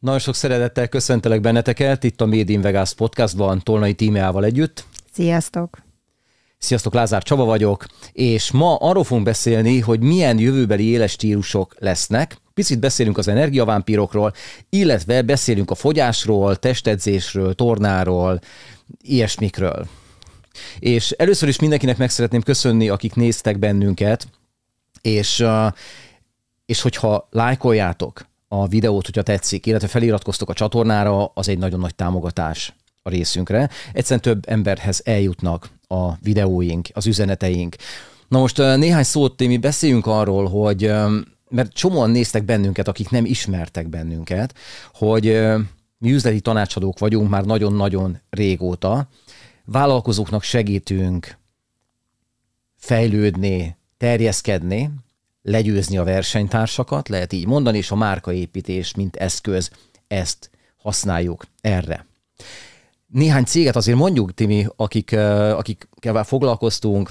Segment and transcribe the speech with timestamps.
[0.00, 4.84] Nagyon sok szeretettel köszöntelek benneteket itt a Made in Vegas podcastban Tolnai tímeával együtt.
[5.12, 5.78] Sziasztok!
[6.58, 12.36] Sziasztok, Lázár Csaba vagyok, és ma arról fogunk beszélni, hogy milyen jövőbeli éles stílusok lesznek.
[12.54, 14.32] Picit beszélünk az energiavámpírokról,
[14.68, 18.40] illetve beszélünk a fogyásról, testedzésről, tornáról,
[19.02, 19.86] ilyesmikről.
[20.78, 24.28] És először is mindenkinek meg szeretném köszönni, akik néztek bennünket,
[25.02, 25.44] és,
[26.66, 31.94] és hogyha lájkoljátok a videót, hogyha tetszik, illetve feliratkoztok a csatornára, az egy nagyon nagy
[31.94, 33.70] támogatás a részünkre.
[33.92, 37.76] Egyszerűen több emberhez eljutnak a videóink, az üzeneteink.
[38.28, 40.92] Na most néhány szót mi beszéljünk arról, hogy
[41.50, 44.54] mert csomóan néztek bennünket, akik nem ismertek bennünket,
[44.92, 45.24] hogy
[45.98, 49.08] mi üzleti tanácsadók vagyunk már nagyon-nagyon régóta,
[49.64, 51.36] vállalkozóknak segítünk
[52.76, 54.90] fejlődni, terjeszkedni,
[55.48, 59.70] legyőzni a versenytársakat, lehet így mondani, és a márkaépítés, mint eszköz,
[60.06, 62.06] ezt használjuk erre.
[63.06, 65.12] Néhány céget azért mondjuk, Timi, akik,
[65.52, 67.10] akikkel foglalkoztunk,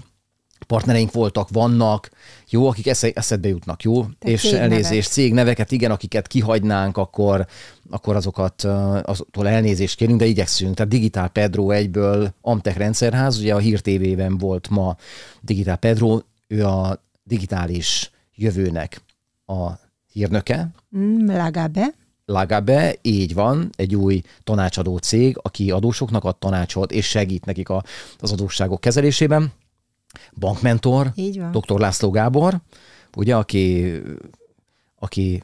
[0.67, 2.09] partnereink voltak, vannak,
[2.49, 4.05] jó, akik eszedbe jutnak, jó?
[4.19, 7.47] Te és elnézést, cégneveket, igen, akiket kihagynánk, akkor,
[7.89, 8.63] akkor azokat
[9.03, 10.75] aztól elnézést kérünk, de igyekszünk.
[10.75, 14.95] Tehát Digitál Pedro egyből, Amtech rendszerház, ugye a Hír TV-ben volt ma
[15.41, 19.01] Digitál Pedro, ő a digitális jövőnek
[19.45, 19.71] a
[20.11, 20.69] hírnöke.
[20.97, 21.93] Mm, Lagabe.
[22.25, 27.83] Lagabe, így van, egy új tanácsadó cég, aki adósoknak ad tanácsot, és segít nekik a,
[28.19, 29.51] az adósságok kezelésében.
[30.39, 31.51] Bankmentor, így van.
[31.51, 31.79] dr.
[31.79, 32.61] László Gábor,
[33.15, 33.93] ugye, aki,
[34.95, 35.43] aki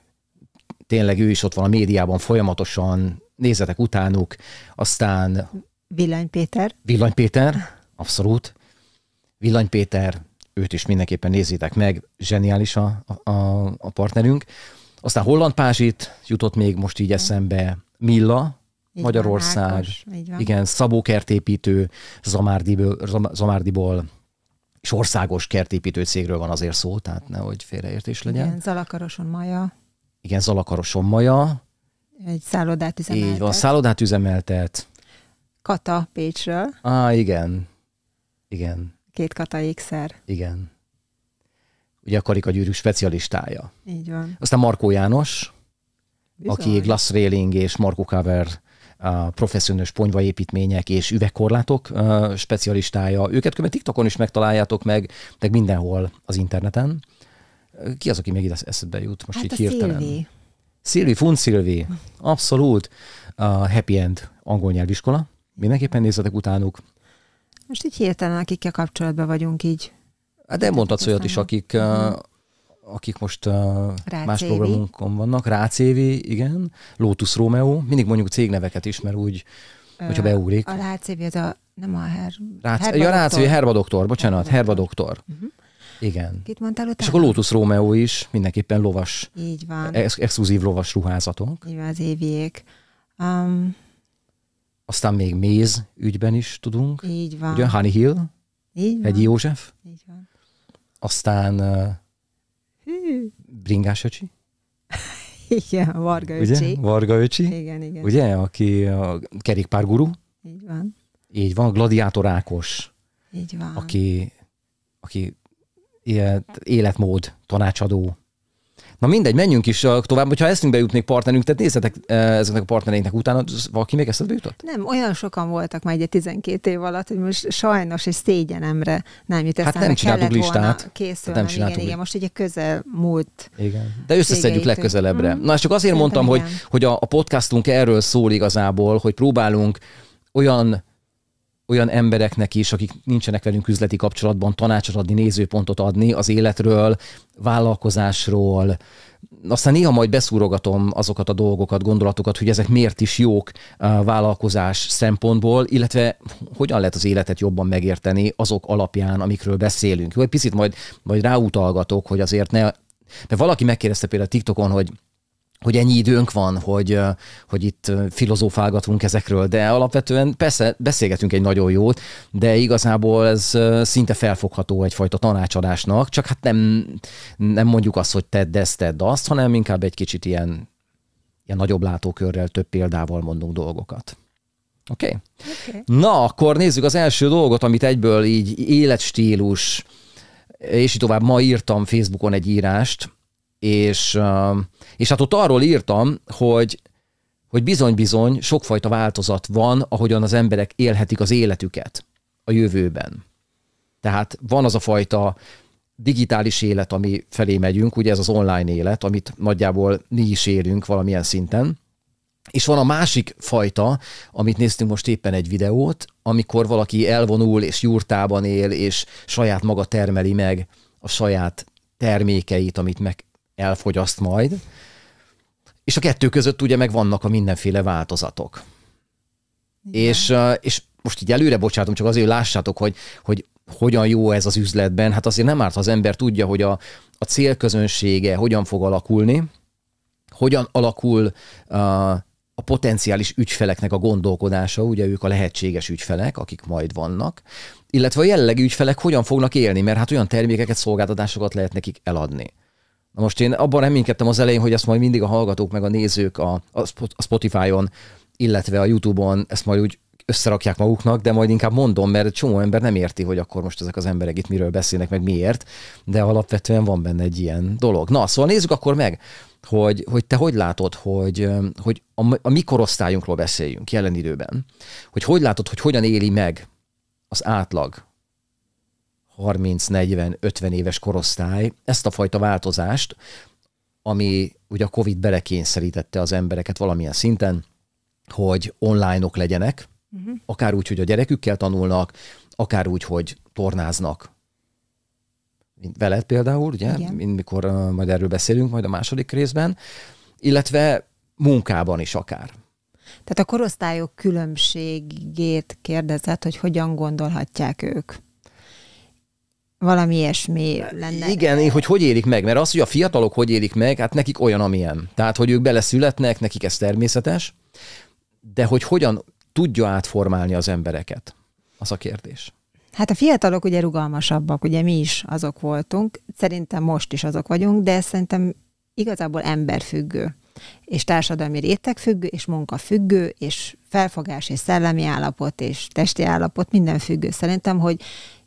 [0.88, 4.36] tényleg ő is ott van a médiában folyamatosan, nézzetek utánuk,
[4.76, 5.50] aztán...
[5.88, 6.76] Villany Péter.
[6.82, 7.56] Villany Péter,
[7.96, 8.54] abszolút.
[9.38, 10.22] Villany Péter,
[10.54, 13.32] őt is mindenképpen nézzétek meg, zseniális a, a,
[13.78, 14.46] a partnerünk.
[15.02, 18.60] Aztán Holland Pázsit jutott még most így eszembe, Milla,
[18.94, 20.40] így Magyarország, van, Ákos, így van.
[20.40, 21.90] igen, Szabó kertépítő,
[22.24, 22.98] Zamárdiból,
[23.34, 24.06] Zamárdiból,
[24.82, 28.48] és országos kertépítő cégről van azért szó, tehát nehogy félreértés legyen.
[28.48, 29.74] Igen, Zalakaroson Maja.
[30.22, 31.64] Igen, Zalakaroson Maja.
[32.26, 33.34] Egy szállodát üzemeltet.
[33.34, 34.88] Így van, szállodát üzemeltet.
[35.62, 36.74] Kata Pécsről.
[36.82, 37.68] Á, igen.
[38.48, 38.94] Igen.
[39.14, 40.16] Két kata ékszer.
[40.26, 40.72] Igen.
[42.06, 43.72] Ugye a karikagyűrű specialistája.
[43.86, 44.38] Így van.
[44.40, 45.54] Aztán Markó János,
[46.36, 46.56] Bizony.
[46.56, 48.48] aki glass railing és Markó Cover
[48.98, 53.28] a professzionális ponyvaépítmények és üvegkorlátok uh, specialistája.
[53.32, 57.06] Őket követ TikTokon is megtaláljátok meg, meg mindenhol az interneten.
[57.98, 60.00] Ki az, aki még ide eszedbe jut most hát így hirtelen?
[60.00, 60.28] Szilvi.
[60.82, 61.86] Szilvi, Fun Szilvi.
[62.18, 62.90] Abszolút.
[63.36, 65.28] A Happy End angol nyelviskola.
[65.54, 66.80] Mindenképpen nézzetek utánuk.
[67.74, 69.94] Most így hirtelen, akikkel kapcsolatban vagyunk így.
[70.48, 72.14] Hát de mondhatsz olyat is, akik, uh,
[72.86, 73.94] akik most uh,
[74.26, 75.46] más programunkon vannak.
[75.46, 76.72] Rácévi, igen.
[76.98, 77.80] Lotus Romeo.
[77.80, 79.46] Mindig mondjuk cégneveket is, mert úgy,
[80.00, 80.68] uh, hogyha beugrik.
[80.68, 82.34] A Rácévi, az a, nem a Her...
[82.62, 85.24] Rác, Herba ja, Rácévi, Herba doktor, bocsánat, Herba doktor.
[85.34, 85.50] Uh-huh.
[86.00, 86.42] Igen.
[86.44, 87.00] Kit mondtál utána?
[87.00, 89.30] És akkor Lotus Romeo is, mindenképpen lovas.
[89.38, 89.94] Így van.
[89.94, 91.66] Ex- exkluzív lovas ruházatok.
[91.68, 92.64] Így van, az éviék.
[93.18, 93.76] Um,
[94.86, 97.04] aztán még Méz ügyben is tudunk.
[97.08, 97.54] Így van.
[97.54, 98.16] Ugye Honey Hill,
[98.74, 99.04] Így van.
[99.04, 99.74] Hegyi József.
[99.88, 100.30] Így van.
[101.00, 101.90] Aztán uh,
[102.84, 103.28] Hű.
[103.46, 104.32] Bringás öcsi.
[105.70, 106.52] Igen, Varga öcsi.
[106.52, 106.82] Ugye?
[106.82, 107.60] Varga öcsi.
[107.60, 108.04] Igen, igen.
[108.04, 108.36] Ugye?
[108.36, 110.10] Aki a kerékpárguru.
[110.44, 110.96] Így van.
[111.32, 111.72] Így van.
[111.72, 112.94] Gladiátor Ákos.
[113.32, 113.76] Így van.
[113.76, 114.32] Aki,
[115.00, 115.38] aki
[116.04, 118.18] élet, életmód tanácsadó.
[119.00, 123.14] Na mindegy, menjünk is tovább, hogyha eszünkbe jut még partnerünk, tehát nézzetek ezeknek a partnereinknek
[123.14, 124.62] utána, valaki még eszedbe jutott?
[124.64, 129.46] Nem, olyan sokan voltak már egy 12 év alatt, hogy most sajnos és szégyenemre nem
[129.46, 130.90] jut Hát nem csináltuk listát.
[130.94, 133.52] Készülnem, nem csináltuk igen, igen, most ugye közel múlt.
[133.58, 133.94] Igen.
[134.08, 135.36] De összeszedjük legközelebbre.
[135.36, 135.44] Mm.
[135.44, 139.78] Na, és csak azért mondtam, hogy, hogy a, a podcastunk erről szól igazából, hogy próbálunk
[140.32, 140.84] olyan
[141.68, 146.96] olyan embereknek is, akik nincsenek velünk üzleti kapcsolatban, tanácsot adni, nézőpontot adni az életről,
[147.38, 148.78] vállalkozásról.
[149.48, 154.78] Aztán néha majd beszúrogatom azokat a dolgokat, gondolatokat, hogy ezek miért is jók a vállalkozás
[154.78, 156.18] szempontból, illetve
[156.56, 160.14] hogyan lehet az életet jobban megérteni azok alapján, amikről beszélünk.
[160.16, 162.62] Jó, egy picit majd, majd ráutalgatok, hogy azért ne...
[162.62, 164.90] Mert valaki megkérdezte például TikTokon, hogy
[165.64, 167.00] hogy ennyi időnk van, hogy,
[167.50, 172.00] hogy itt filozófálgatunk ezekről, de alapvetően persze beszélgetünk egy nagyon jót,
[172.32, 176.88] de igazából ez szinte felfogható egyfajta tanácsadásnak, csak hát nem,
[177.38, 180.70] nem mondjuk azt, hogy tedd ezt, tedd azt, hanem inkább egy kicsit ilyen,
[181.46, 184.18] ilyen nagyobb látókörrel, több példával mondunk dolgokat.
[184.92, 185.06] Oké?
[185.06, 185.20] Okay?
[185.68, 185.82] Okay.
[185.86, 189.86] Na, akkor nézzük az első dolgot, amit egyből így életstílus,
[190.58, 193.12] és így tovább ma írtam Facebookon egy írást,
[193.64, 194.20] és,
[194.98, 196.82] és hát ott arról írtam, hogy
[197.48, 202.06] hogy bizony-bizony sokfajta változat van, ahogyan az emberek élhetik az életüket
[202.44, 203.24] a jövőben.
[204.02, 205.36] Tehát van az a fajta
[205.96, 210.86] digitális élet, ami felé megyünk, ugye ez az online élet, amit nagyjából mi is élünk
[210.86, 211.80] valamilyen szinten,
[212.52, 214.00] és van a másik fajta,
[214.32, 219.86] amit néztünk most éppen egy videót, amikor valaki elvonul és jurtában él, és saját maga
[219.86, 220.68] termeli meg
[221.00, 221.66] a saját
[221.98, 223.24] termékeit, amit meg
[223.56, 224.60] elfogyaszt majd.
[225.84, 228.64] És a kettő között ugye meg vannak a mindenféle változatok.
[229.92, 233.46] És, és most így előre bocsátom, csak azért, hogy lássátok, hogy, hogy
[233.78, 235.12] hogyan jó ez az üzletben.
[235.12, 236.80] Hát azért nem árt, ha az ember tudja, hogy a,
[237.18, 239.44] a célközönsége hogyan fog alakulni,
[240.30, 241.32] hogyan alakul
[241.70, 242.12] uh,
[242.56, 247.42] a potenciális ügyfeleknek a gondolkodása, ugye ők a lehetséges ügyfelek, akik majd vannak,
[247.90, 252.54] illetve a jelenlegi ügyfelek hogyan fognak élni, mert hát olyan termékeket, szolgáltatásokat lehet nekik eladni.
[253.14, 255.90] Na most én abban reménykedtem az elején, hogy ezt majd mindig a hallgatók meg a
[255.90, 256.84] nézők a, a
[257.18, 257.90] Spotify-on,
[258.38, 262.82] illetve a YouTube-on ezt majd úgy összerakják maguknak, de majd inkább mondom, mert csomó ember
[262.82, 265.70] nem érti, hogy akkor most ezek az emberek itt miről beszélnek, meg miért,
[266.06, 268.10] de alapvetően van benne egy ilyen dolog.
[268.10, 269.20] Na, szóval nézzük akkor meg,
[269.68, 271.50] hogy, hogy te hogy látod, hogy,
[271.82, 274.66] hogy a, a mi korosztályunkról beszéljünk jelen időben,
[275.12, 276.68] hogy hogy látod, hogy hogyan éli meg
[277.28, 277.96] az átlag
[279.38, 283.16] 30-40-50 éves korosztály ezt a fajta változást,
[284.02, 287.66] ami ugye a Covid belekényszerítette az embereket valamilyen szinten,
[288.28, 290.38] hogy online-ok legyenek, uh-huh.
[290.46, 292.14] akár úgy, hogy a gyerekükkel tanulnak,
[292.50, 294.32] akár úgy, hogy tornáznak.
[295.74, 297.14] Mint veled például, ugye, Igen.
[297.14, 299.78] mikor uh, majd erről beszélünk majd a második részben,
[300.40, 302.52] illetve munkában is akár.
[303.04, 308.14] Tehát a korosztályok különbségét kérdezett, hogy hogyan gondolhatják ők
[309.84, 311.30] valami ilyesmi lenne.
[311.30, 314.40] Igen, hogy hogy élik meg, mert az, hogy a fiatalok hogy élik meg, hát nekik
[314.40, 315.10] olyan, amilyen.
[315.14, 317.54] Tehát, hogy ők beleszületnek, nekik ez természetes,
[318.54, 321.36] de hogy hogyan tudja átformálni az embereket,
[321.78, 322.54] az a kérdés.
[322.92, 327.84] Hát a fiatalok ugye rugalmasabbak, ugye mi is azok voltunk, szerintem most is azok vagyunk,
[327.84, 328.56] de szerintem
[328.94, 330.36] igazából emberfüggő,
[330.86, 337.30] és társadalmi rétegfüggő, és munkafüggő, és felfogás, és szellemi állapot, és testi állapot, minden függő
[337.32, 338.02] szerintem, hogy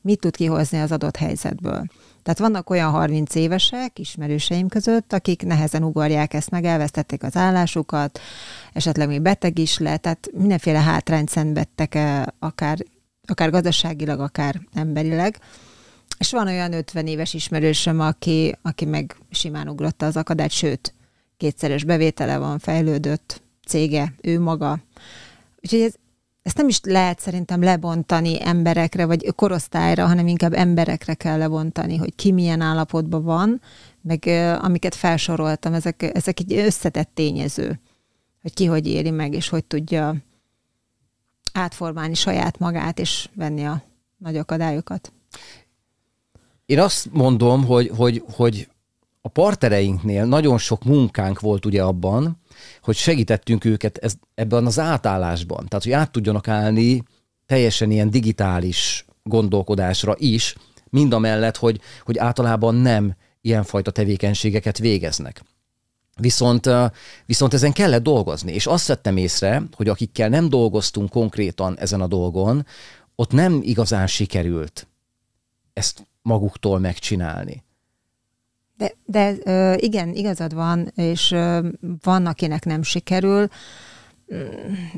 [0.06, 1.84] mit tud kihozni az adott helyzetből.
[2.22, 8.20] Tehát vannak olyan 30 évesek, ismerőseim között, akik nehezen ugorják ezt meg, elvesztették az állásukat,
[8.72, 12.78] esetleg még beteg is lett, tehát mindenféle hátrányt szenvedtek el, akár,
[13.26, 15.38] akár gazdaságilag, akár emberileg.
[16.18, 20.94] És van olyan 50 éves ismerősöm, aki, aki meg simán ugrotta az akadályt, sőt,
[21.36, 24.78] kétszeres bevétele van, fejlődött cége, ő maga.
[25.62, 25.94] Úgyhogy ez,
[26.46, 32.14] ezt nem is lehet szerintem lebontani emberekre, vagy korosztályra, hanem inkább emberekre kell lebontani, hogy
[32.14, 33.60] ki milyen állapotban van,
[34.02, 34.24] meg
[34.60, 37.80] amiket felsoroltam, ezek, ezek egy összetett tényező,
[38.42, 40.16] hogy ki hogy éri meg, és hogy tudja
[41.52, 43.82] átformálni saját magát, és venni a
[44.16, 45.12] nagy akadályokat.
[46.66, 48.68] Én azt mondom, hogy, hogy, hogy
[49.26, 52.40] a partnereinknél nagyon sok munkánk volt ugye abban,
[52.82, 55.66] hogy segítettünk őket ez, ebben az átállásban.
[55.68, 57.02] Tehát, hogy át tudjanak állni
[57.46, 60.54] teljesen ilyen digitális gondolkodásra is,
[60.90, 65.42] mind a mellett, hogy, hogy általában nem ilyenfajta tevékenységeket végeznek.
[66.20, 66.68] Viszont,
[67.26, 72.06] viszont ezen kellett dolgozni, és azt vettem észre, hogy akikkel nem dolgoztunk konkrétan ezen a
[72.06, 72.66] dolgon,
[73.14, 74.86] ott nem igazán sikerült
[75.72, 77.64] ezt maguktól megcsinálni.
[78.76, 79.36] De, de
[79.76, 81.34] igen, igazad van, és
[82.02, 83.48] van, akinek nem sikerül.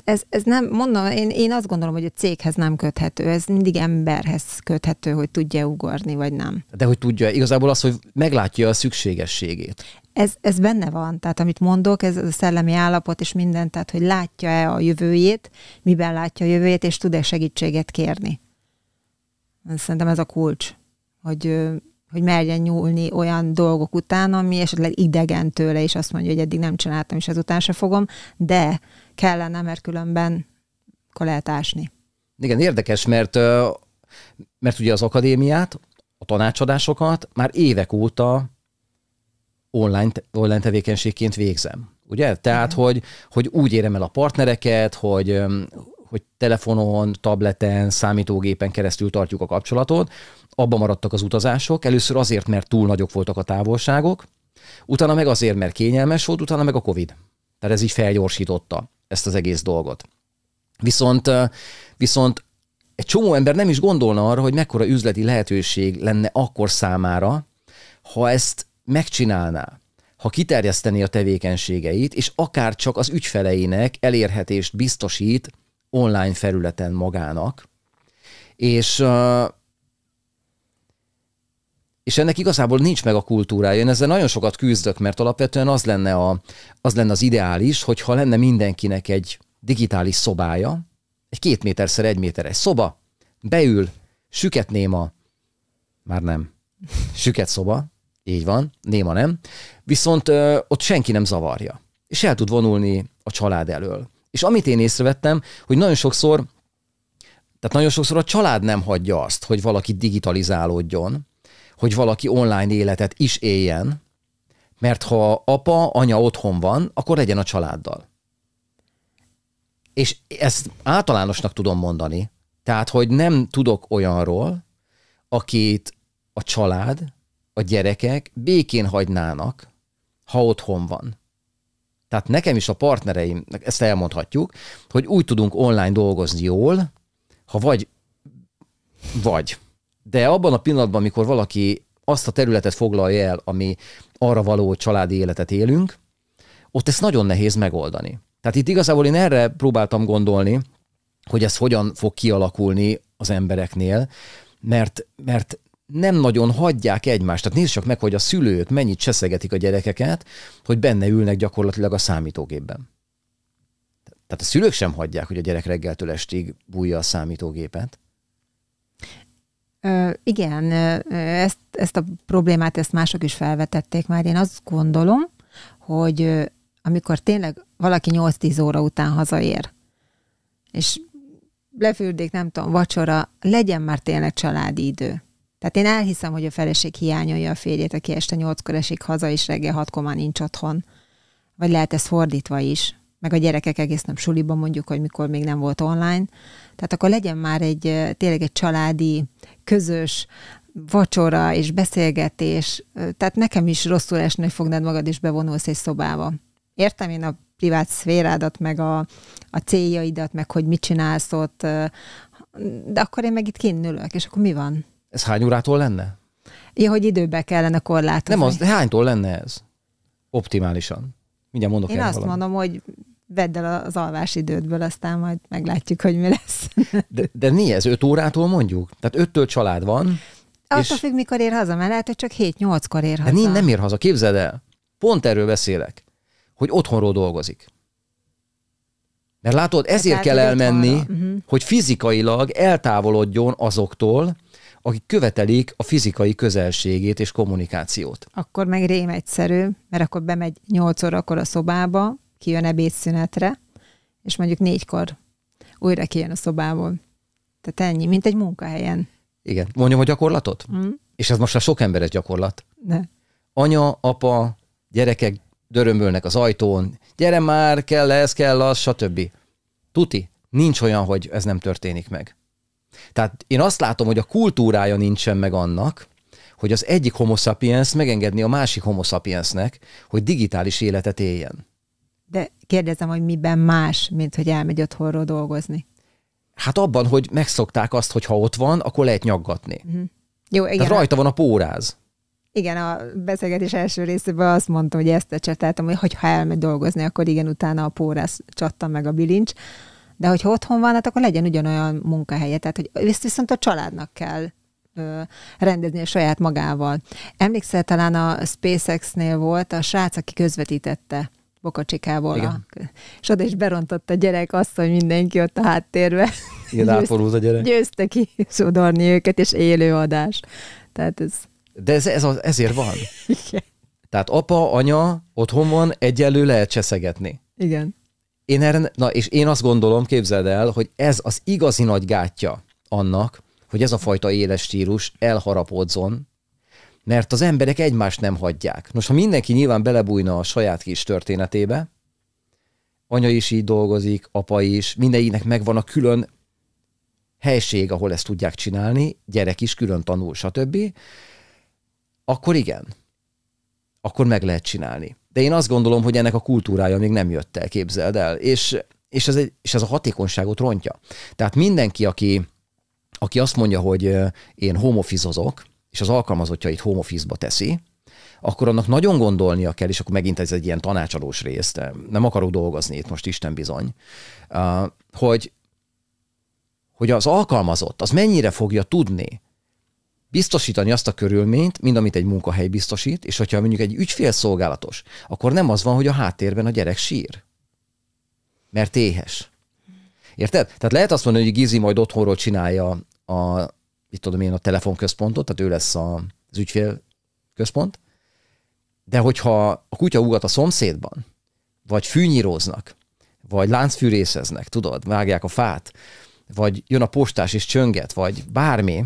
[0.05, 3.77] Ez, ez nem, mondom, én, én azt gondolom, hogy a céghez nem köthető, ez mindig
[3.77, 6.65] emberhez köthető, hogy tudja ugorni, vagy nem.
[6.77, 9.85] De hogy tudja, igazából az, hogy meglátja a szükségességét.
[10.13, 14.03] Ez, ez benne van, tehát amit mondok, ez a szellemi állapot és minden, tehát hogy
[14.03, 15.51] látja-e a jövőjét,
[15.83, 18.41] miben látja a jövőjét, és tud-e segítséget kérni.
[19.77, 20.75] Szerintem ez a kulcs,
[21.23, 21.69] hogy
[22.11, 26.59] hogy merjen nyúlni olyan dolgok után, ami esetleg idegen tőle, és azt mondja, hogy eddig
[26.59, 28.05] nem csináltam, és ezután se fogom,
[28.37, 28.81] de
[29.15, 30.47] kellene, mert különben
[31.11, 31.91] akkor lehet ásni.
[32.39, 33.35] Igen, érdekes, mert,
[34.59, 35.81] mert ugye az akadémiát,
[36.19, 38.51] a tanácsadásokat már évek óta
[39.71, 41.91] online, online tevékenységként végzem.
[42.07, 42.35] Ugye?
[42.35, 45.43] Tehát, hogy, hogy úgy érem el a partnereket, hogy,
[46.09, 50.13] hogy telefonon, tableten, számítógépen keresztül tartjuk a kapcsolatot,
[50.51, 54.25] abba maradtak az utazások, először azért, mert túl nagyok voltak a távolságok,
[54.87, 57.15] utána meg azért, mert kényelmes volt, utána meg a Covid.
[57.59, 60.03] Tehát ez így felgyorsította ezt az egész dolgot.
[60.83, 61.31] Viszont,
[61.97, 62.45] viszont
[62.95, 67.47] egy csomó ember nem is gondolna arra, hogy mekkora üzleti lehetőség lenne akkor számára,
[68.13, 69.81] ha ezt megcsinálná.
[70.17, 75.51] ha kiterjeszteni a tevékenységeit, és akár csak az ügyfeleinek elérhetést biztosít
[75.91, 77.69] online felületen magának,
[78.57, 79.05] és
[82.09, 83.81] és ennek igazából nincs meg a kultúrája.
[83.81, 86.41] Én ezzel nagyon sokat küzdök, mert alapvetően az lenne, a,
[86.81, 90.81] az lenne az ideális, hogyha lenne mindenkinek egy digitális szobája,
[91.29, 93.01] egy két méterszer egy méteres szoba,
[93.41, 93.89] beül,
[94.29, 95.13] süket néma,
[96.03, 96.53] már nem,
[97.15, 97.87] süket szoba,
[98.23, 99.39] így van, néma nem,
[99.85, 104.11] viszont ö, ott senki nem zavarja, és el tud vonulni a család elől.
[104.31, 106.45] És amit én észrevettem, hogy nagyon sokszor,
[107.59, 111.27] tehát nagyon sokszor a család nem hagyja azt, hogy valaki digitalizálódjon,
[111.77, 114.03] hogy valaki online életet is éljen,
[114.79, 118.09] mert ha apa, anya otthon van, akkor legyen a családdal.
[119.95, 122.31] És ezt általánosnak tudom mondani,
[122.63, 124.65] tehát, hogy nem tudok olyanról,
[125.29, 125.93] akit
[126.33, 127.05] a család,
[127.53, 129.69] a gyerekek békén hagynának,
[130.25, 131.19] ha otthon van.
[132.09, 134.53] Tehát nekem is a partnereim, ezt elmondhatjuk,
[134.89, 136.93] hogy úgy tudunk online dolgozni jól,
[137.47, 137.89] ha vagy,
[139.23, 139.59] vagy.
[140.03, 143.75] De abban a pillanatban, amikor valaki azt a területet foglalja el, ami
[144.19, 145.99] arra való családi életet élünk,
[146.71, 148.19] ott ezt nagyon nehéz megoldani.
[148.41, 150.61] Tehát itt igazából én erre próbáltam gondolni,
[151.31, 154.09] hogy ez hogyan fog kialakulni az embereknél,
[154.61, 155.59] mert, mert
[155.93, 157.43] nem nagyon hagyják egymást.
[157.43, 160.25] Tehát nézd csak meg, hogy a szülők mennyit cseszegetik a gyerekeket,
[160.65, 162.89] hogy benne ülnek gyakorlatilag a számítógépben.
[164.05, 167.99] Tehát a szülők sem hagyják, hogy a gyerek reggeltől estig bújja a számítógépet.
[169.81, 170.73] Ö, igen,
[171.13, 174.27] ezt, ezt a problémát, ezt mások is felvetették már.
[174.27, 175.21] Én azt gondolom,
[175.79, 176.51] hogy
[176.83, 179.71] amikor tényleg valaki 8-10 óra után hazaér,
[180.71, 181.01] és
[181.79, 185.23] lefürdik, nem tudom, vacsora, legyen már tényleg családi idő.
[185.59, 189.47] Tehát én elhiszem, hogy a feleség hiányolja a férjét, aki este nyolckor esik haza, és
[189.47, 190.85] reggel hatkor már nincs otthon.
[191.57, 192.97] Vagy lehet ez fordítva is.
[193.19, 196.25] Meg a gyerekek egész nap suliban mondjuk, hogy mikor még nem volt online.
[196.77, 197.81] Tehát akkor legyen már egy
[198.17, 199.25] tényleg egy családi,
[199.65, 200.27] közös
[200.91, 202.85] vacsora és beszélgetés.
[202.95, 206.33] Tehát nekem is rosszul esne, hogy fognád magad és bevonulsz egy szobába.
[206.75, 208.99] Értem én a privát szférádat, meg a,
[209.51, 211.67] a céljaidat, meg hogy mit csinálsz ott,
[212.87, 214.85] de akkor én meg itt kint ülök, és akkor mi van?
[215.11, 216.19] Ez hány órától lenne?
[216.75, 218.41] Ja, hogy időbe kellene korlátozni.
[218.41, 219.57] Nem az, de hánytól lenne ez?
[220.31, 221.17] Optimálisan.
[221.51, 222.31] Mindjárt mondok Én azt valami.
[222.31, 222.83] mondom, hogy
[223.27, 226.69] vedd el az alvás idődből, aztán majd meglátjuk, hogy mi lesz.
[227.09, 227.85] De, de mi ez?
[227.85, 228.91] 5 órától mondjuk?
[229.01, 230.19] Tehát 5-től család van.
[230.67, 231.01] Attól és...
[231.01, 233.35] függ, mikor ér haza, mert lehet, hogy csak 7-8-kor ér haza.
[233.35, 234.63] De nem, nem ér haza, képzeld el.
[234.99, 236.05] Pont erről beszélek,
[236.55, 237.67] hogy otthonról dolgozik.
[239.41, 241.37] Mert látod, ezért hát kell elmenni, uh-huh.
[241.47, 244.37] hogy fizikailag eltávolodjon azoktól,
[244.89, 248.27] akik követelik a fizikai közelségét és kommunikációt.
[248.35, 253.61] Akkor meg rém egyszerű, mert akkor bemegy 8 órakor a szobába, kijön ebédszünetre,
[254.23, 255.17] és mondjuk négykor
[255.79, 256.95] újra kijön a szobából.
[257.61, 259.09] Tehát ennyi, mint egy munkahelyen.
[259.43, 259.69] Igen.
[259.75, 260.65] Mondjam a gyakorlatot?
[260.73, 260.91] Mm.
[261.17, 262.65] És ez most a sok emberes gyakorlat.
[262.85, 263.01] Ne.
[263.53, 264.57] Anya, apa,
[264.89, 269.31] gyerekek dörömbölnek az ajtón, gyere már, kell ez, kell az, stb.
[269.93, 272.37] Tuti, nincs olyan, hogy ez nem történik meg.
[273.13, 276.09] Tehát én azt látom, hogy a kultúrája nincsen meg annak,
[276.57, 279.79] hogy az egyik homo sapiens megengedni a másik homo sapiensnek,
[280.09, 281.67] hogy digitális életet éljen.
[282.27, 285.87] De kérdezem, hogy miben más, mint hogy elmegy otthonról dolgozni?
[286.55, 289.81] Hát abban, hogy megszokták azt, hogy ha ott van, akkor lehet nyaggatni.
[289.85, 290.03] Uh-huh.
[290.51, 290.77] Jó, igen.
[290.77, 291.97] Tehát rajta van a póráz.
[292.53, 297.29] Igen, a beszélgetés első részében azt mondtam, hogy ezt cseteltem, hogy ha elmegy dolgozni, akkor
[297.29, 299.53] igen, utána a póráz csattan meg a bilincs.
[300.19, 302.59] De hogyha otthon van, hát akkor legyen ugyanolyan munkahelye.
[302.59, 304.47] Tehát, hogy ezt viszont a családnak kell
[305.59, 306.99] rendezni a saját magával.
[307.37, 312.41] Emlékszel, talán a SpaceX-nél volt a srác, aki közvetítette Bokacsikából.
[312.41, 312.61] A,
[313.21, 316.31] és oda is berontott a gyerek azt, hogy mindenki ott a háttérbe.
[316.71, 317.63] Igen, átforult a gyerek.
[317.63, 320.41] Győzte ki sodorni őket, és élő adás.
[320.93, 321.33] Tehát ez...
[321.73, 322.95] De ez, ez az, ezért van.
[323.49, 323.63] Igen.
[324.09, 327.41] Tehát apa, anya otthon van, egyelő lehet cseszegetni.
[327.57, 327.95] Igen.
[328.49, 332.65] Én erre, na és én azt gondolom, képzeld el, hogy ez az igazi nagy gátja
[332.89, 336.29] annak, hogy ez a fajta éles stílus elharapódzon,
[337.05, 338.93] mert az emberek egymást nem hagyják.
[338.93, 341.91] Nos, ha mindenki nyilván belebújna a saját kis történetébe,
[343.07, 346.31] anya is így dolgozik, apa is, mindenkinek megvan a külön
[347.39, 350.77] helység, ahol ezt tudják csinálni, gyerek is külön tanul, stb.,
[352.25, 352.87] akkor igen,
[354.01, 355.17] akkor meg lehet csinálni.
[355.39, 358.37] De én azt gondolom, hogy ennek a kultúrája még nem jött el, képzeld el.
[358.37, 358.79] És,
[359.09, 361.01] és, ez, egy, és ez a hatékonyságot rontja.
[361.35, 362.49] Tehát mindenki, aki,
[363.11, 364.17] aki azt mondja, hogy
[364.55, 367.81] én homofizozok, és az alkalmazottjait home office-ba teszi,
[368.41, 372.25] akkor annak nagyon gondolnia kell, és akkor megint ez egy ilyen tanácsadós rész, de nem
[372.25, 373.95] akarok dolgozni itt most, Isten bizony,
[375.13, 375.53] hogy,
[376.93, 379.41] hogy az alkalmazott, az mennyire fogja tudni
[380.29, 385.03] biztosítani azt a körülményt, mint amit egy munkahely biztosít, és hogyha mondjuk egy ügyfél szolgálatos,
[385.29, 387.43] akkor nem az van, hogy a háttérben a gyerek sír,
[388.71, 389.51] mert éhes.
[390.35, 390.67] Érted?
[390.67, 393.63] Tehát lehet azt mondani, hogy Gizi majd otthonról csinálja a,
[394.11, 396.15] itt tudom én, a telefonközpontot, tehát ő lesz a,
[396.51, 397.03] az ügyfél
[399.05, 401.27] de hogyha a kutya ugat a szomszédban,
[401.87, 402.97] vagy fűnyíróznak,
[403.49, 405.93] vagy láncfűrészeznek, tudod, vágják a fát,
[406.55, 409.05] vagy jön a postás és csönget, vagy bármi,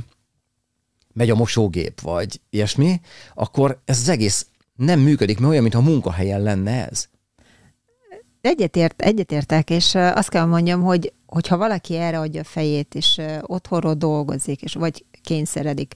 [1.12, 3.00] megy a mosógép, vagy ilyesmi,
[3.34, 7.06] akkor ez az egész nem működik, mert olyan, mintha munkahelyen lenne ez.
[8.40, 13.94] Egyetért, egyetértek, és azt kell mondjam, hogy hogyha valaki erre adja a fejét, és otthonról
[13.94, 15.94] dolgozik, és vagy kényszeredik,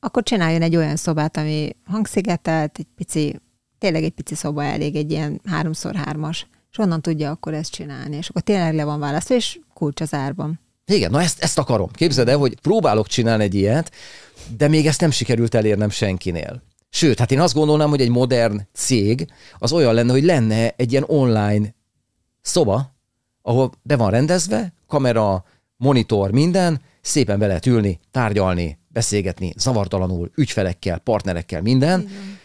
[0.00, 3.40] akkor csináljon egy olyan szobát, ami hangszigetelt, egy pici,
[3.78, 8.16] tényleg egy pici szoba elég, egy ilyen háromszor hármas, és onnan tudja akkor ezt csinálni,
[8.16, 10.60] és akkor tényleg le van választva, és kulcs az árban.
[10.86, 11.90] Igen, na ezt, ezt akarom.
[11.90, 13.92] Képzeld el, hogy próbálok csinálni egy ilyet,
[14.56, 16.62] de még ezt nem sikerült elérnem senkinél.
[16.88, 19.26] Sőt, hát én azt gondolnám, hogy egy modern cég
[19.58, 21.74] az olyan lenne, hogy lenne egy ilyen online
[22.40, 22.94] szoba,
[23.42, 25.44] ahol be van rendezve, kamera,
[25.76, 32.00] monitor, minden, szépen be lehet ülni, tárgyalni, beszélgetni, zavartalanul, ügyfelekkel, partnerekkel, minden.
[32.00, 32.38] Igen.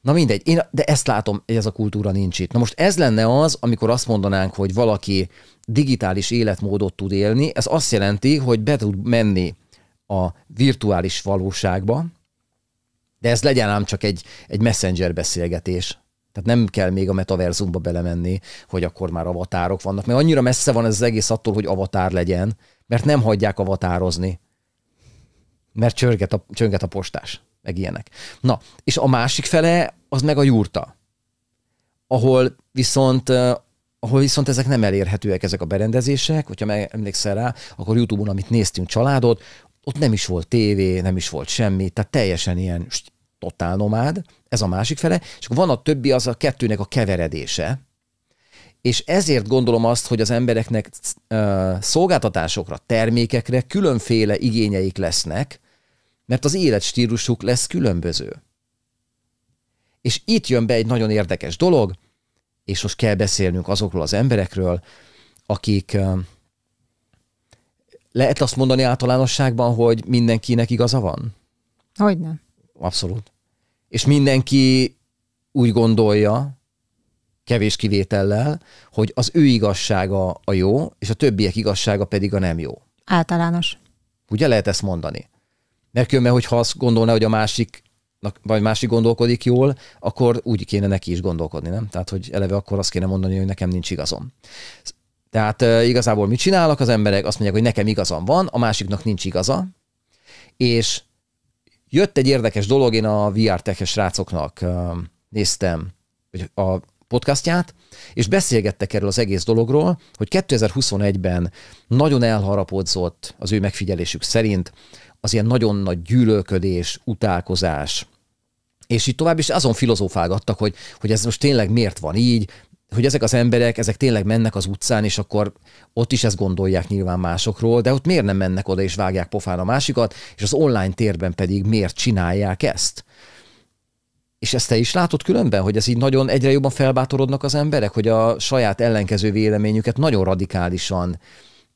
[0.00, 2.52] Na mindegy, én, de ezt látom, hogy ez a kultúra nincs itt.
[2.52, 5.28] Na most ez lenne az, amikor azt mondanánk, hogy valaki
[5.66, 9.54] digitális életmódot tud élni, ez azt jelenti, hogy be tud menni
[10.10, 12.04] a virtuális valóságba,
[13.18, 15.98] de ez legyen ám csak egy, egy messenger beszélgetés.
[16.32, 20.72] Tehát nem kell még a metaverzumba belemenni, hogy akkor már avatárok vannak, mert annyira messze
[20.72, 24.40] van ez az egész attól, hogy avatár legyen, mert nem hagyják avatározni.
[25.72, 28.10] Mert csörget a, csönget a postás, meg ilyenek.
[28.40, 30.96] Na, és a másik fele, az meg a jurta,
[32.06, 33.32] ahol viszont
[34.02, 38.88] ahol viszont ezek nem elérhetőek, ezek a berendezések, hogyha emlékszel rá, akkor YouTube-on, amit néztünk
[38.88, 39.42] családot,
[39.84, 42.86] ott nem is volt tévé, nem is volt semmi, tehát teljesen ilyen
[43.38, 46.84] totál nomád, ez a másik fele, és akkor van a többi, az a kettőnek a
[46.84, 47.80] keveredése,
[48.80, 50.90] és ezért gondolom azt, hogy az embereknek
[51.28, 55.60] uh, szolgáltatásokra, termékekre különféle igényeik lesznek,
[56.26, 58.42] mert az életstílusuk lesz különböző.
[60.00, 61.92] És itt jön be egy nagyon érdekes dolog,
[62.64, 64.82] és most kell beszélnünk azokról az emberekről,
[65.46, 66.18] akik uh,
[68.12, 71.34] lehet azt mondani általánosságban, hogy mindenkinek igaza van?
[71.94, 72.40] Hogyne.
[72.78, 73.32] Abszolút.
[73.88, 74.96] És mindenki
[75.52, 76.58] úgy gondolja,
[77.44, 78.60] kevés kivétellel,
[78.92, 82.82] hogy az ő igazsága a jó, és a többiek igazsága pedig a nem jó.
[83.04, 83.78] Általános.
[84.28, 85.28] Ugye lehet ezt mondani?
[85.90, 87.82] Mert különben, hogyha azt gondolná, hogy a másik
[88.42, 91.88] vagy másik gondolkodik jól, akkor úgy kéne neki is gondolkodni, nem?
[91.88, 94.32] Tehát, hogy eleve akkor azt kéne mondani, hogy nekem nincs igazom.
[95.30, 97.26] Tehát igazából mit csinálnak az emberek?
[97.26, 99.66] Azt mondják, hogy nekem igazam van, a másiknak nincs igaza,
[100.56, 101.02] és
[101.88, 104.96] jött egy érdekes dolog, én a VR teches srácoknak uh,
[105.28, 105.88] néztem
[106.54, 106.76] a
[107.08, 107.74] podcastját,
[108.14, 111.52] és beszélgettek erről az egész dologról, hogy 2021-ben
[111.86, 114.72] nagyon elharapodzott az ő megfigyelésük szerint
[115.20, 118.06] az ilyen nagyon nagy gyűlölködés, utálkozás,
[118.86, 122.50] és így tovább is azon filozófálgattak, hogy, hogy ez most tényleg miért van így,
[122.94, 125.52] hogy ezek az emberek, ezek tényleg mennek az utcán, és akkor
[125.92, 129.58] ott is ezt gondolják nyilván másokról, de ott miért nem mennek oda és vágják pofán
[129.58, 133.04] a másikat, és az online térben pedig miért csinálják ezt?
[134.38, 137.92] És ezt te is látod különben, hogy ez így nagyon egyre jobban felbátorodnak az emberek,
[137.92, 141.18] hogy a saját ellenkező véleményüket nagyon radikálisan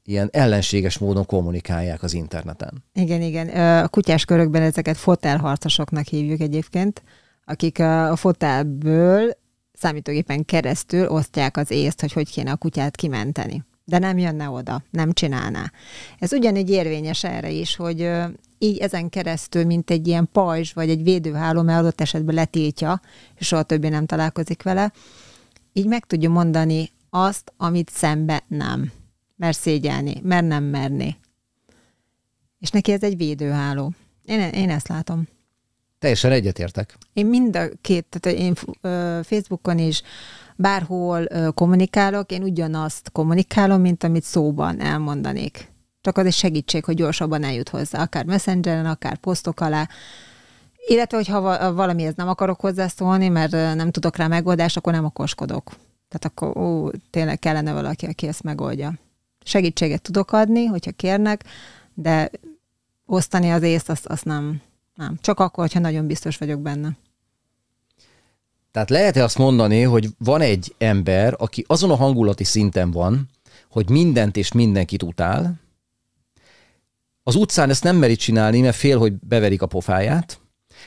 [0.04, 2.84] ilyen ellenséges módon kommunikálják az interneten.
[2.94, 3.48] Igen, igen.
[3.84, 7.02] A kutyás körökben ezeket fotelharcosoknak hívjuk egyébként,
[7.44, 9.36] akik a fotelből
[9.84, 13.64] számítógépen keresztül osztják az észt, hogy hogy kéne a kutyát kimenteni.
[13.84, 15.72] De nem jönne oda, nem csinálná.
[16.18, 18.10] Ez ugyanígy érvényes erre is, hogy
[18.58, 23.00] így ezen keresztül, mint egy ilyen pajzs, vagy egy védőháló, mert adott esetben letiltja,
[23.34, 24.92] és soha többé nem találkozik vele,
[25.72, 28.92] így meg tudja mondani azt, amit szembe nem.
[29.36, 31.16] Mert szégyelni, mert nem merni.
[32.58, 33.92] És neki ez egy védőháló.
[34.24, 35.33] Én, én ezt látom.
[36.04, 36.96] Teljesen egyetértek.
[37.12, 38.54] Én mind a két, tehát én
[39.22, 40.02] Facebookon is
[40.56, 45.68] bárhol kommunikálok, én ugyanazt kommunikálom, mint amit szóban elmondanék.
[46.00, 49.88] Csak az egy segítség, hogy gyorsabban eljut hozzá, akár messengeren, akár posztok alá.
[50.86, 55.72] Illetve, hogyha valamihez nem akarok hozzászólni, mert nem tudok rá megoldást, akkor nem okoskodok.
[56.08, 58.94] Tehát akkor ó, tényleg kellene valaki, aki ezt megoldja.
[59.44, 61.44] Segítséget tudok adni, hogyha kérnek,
[61.94, 62.30] de
[63.06, 64.60] osztani az észt, azt, azt nem,
[64.94, 65.18] nem.
[65.20, 66.96] Csak akkor, hogyha nagyon biztos vagyok benne.
[68.70, 73.28] Tehát lehet-e azt mondani, hogy van egy ember, aki azon a hangulati szinten van,
[73.70, 75.60] hogy mindent és mindenkit utál,
[77.22, 80.40] az utcán ezt nem meri csinálni, mert fél, hogy beverik a pofáját,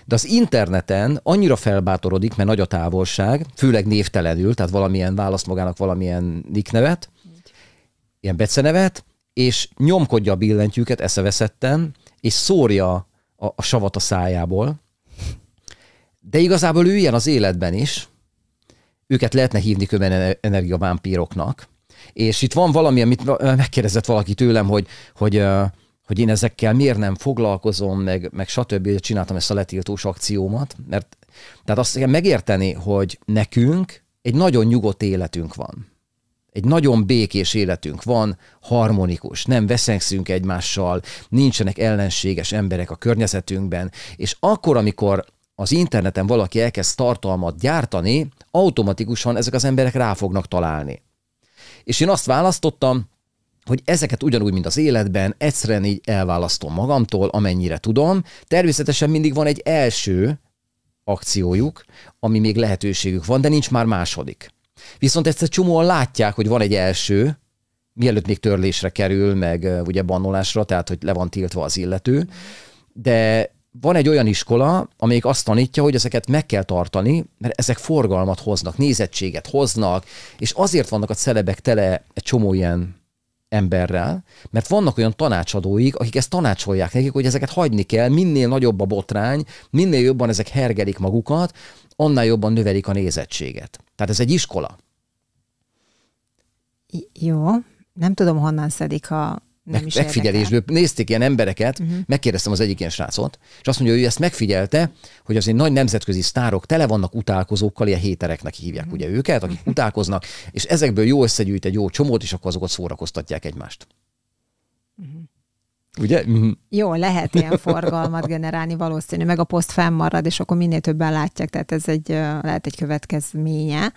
[0.05, 5.77] de az interneten annyira felbátorodik, mert nagy a távolság, főleg névtelenül, tehát valamilyen választ magának
[5.77, 7.09] valamilyen nick nevet,
[8.19, 13.06] ilyen becenevet, és nyomkodja a billentyűket eszeveszetten, és szórja
[13.37, 14.75] a, a savat a szájából.
[16.19, 18.07] De igazából ő ilyen az életben is.
[19.07, 21.67] Őket lehetne hívni köven energiavámpíroknak.
[22.13, 25.43] És itt van valami, amit megkérdezett valaki tőlem, hogy, hogy
[26.07, 28.99] hogy én ezekkel miért nem foglalkozom, meg, meg stb.
[28.99, 31.17] Csináltam ezt a letiltós akciómat, mert
[31.65, 35.87] tehát azt kell megérteni, hogy nekünk egy nagyon nyugodt életünk van.
[36.57, 44.35] Egy nagyon békés életünk van, harmonikus, nem veszengszünk egymással, nincsenek ellenséges emberek a környezetünkben, és
[44.39, 51.01] akkor, amikor az interneten valaki elkezd tartalmat gyártani, automatikusan ezek az emberek rá fognak találni.
[51.83, 53.09] És én azt választottam,
[53.65, 58.23] hogy ezeket ugyanúgy, mint az életben, egyszerűen így elválasztom magamtól, amennyire tudom.
[58.43, 60.39] Természetesen mindig van egy első
[61.03, 61.83] akciójuk,
[62.19, 64.55] ami még lehetőségük van, de nincs már második.
[64.99, 67.39] Viszont ezt egy csomóan látják, hogy van egy első,
[67.93, 72.27] mielőtt még törlésre kerül, meg ugye bannolásra, tehát hogy le van tiltva az illető,
[72.93, 73.49] de
[73.81, 78.39] van egy olyan iskola, amelyik azt tanítja, hogy ezeket meg kell tartani, mert ezek forgalmat
[78.39, 80.05] hoznak, nézettséget hoznak,
[80.37, 82.95] és azért vannak a celebek tele egy csomó ilyen
[83.49, 88.81] emberrel, mert vannak olyan tanácsadóik, akik ezt tanácsolják nekik, hogy ezeket hagyni kell, minél nagyobb
[88.81, 91.53] a botrány, minél jobban ezek hergelik magukat,
[91.95, 93.79] annál jobban növelik a nézettséget.
[93.97, 94.77] Tehát ez egy iskola.
[97.13, 97.49] Jó,
[97.93, 100.63] nem tudom, honnan szedik a nem meg, megfigyelésből.
[100.65, 101.97] Nézték ilyen embereket, uh-huh.
[102.05, 104.91] megkérdeztem az egyik ilyen srácot, és azt mondja, hogy ő ezt megfigyelte,
[105.25, 108.99] hogy az egy nagy nemzetközi sztárok tele vannak utálkozókkal, ilyen hétereknek hívják uh-huh.
[108.99, 113.45] ugye őket, akik utálkoznak, és ezekből jó összegyűjt egy jó csomót, és akkor azokat szórakoztatják
[113.45, 113.87] egymást.
[115.99, 116.23] Ugye?
[116.23, 116.51] Uh-huh.
[116.69, 121.49] Jó, lehet ilyen forgalmat generálni valószínű, meg a poszt fennmarad, és akkor minél többen látják,
[121.49, 122.07] tehát ez egy,
[122.41, 123.93] lehet egy következménye.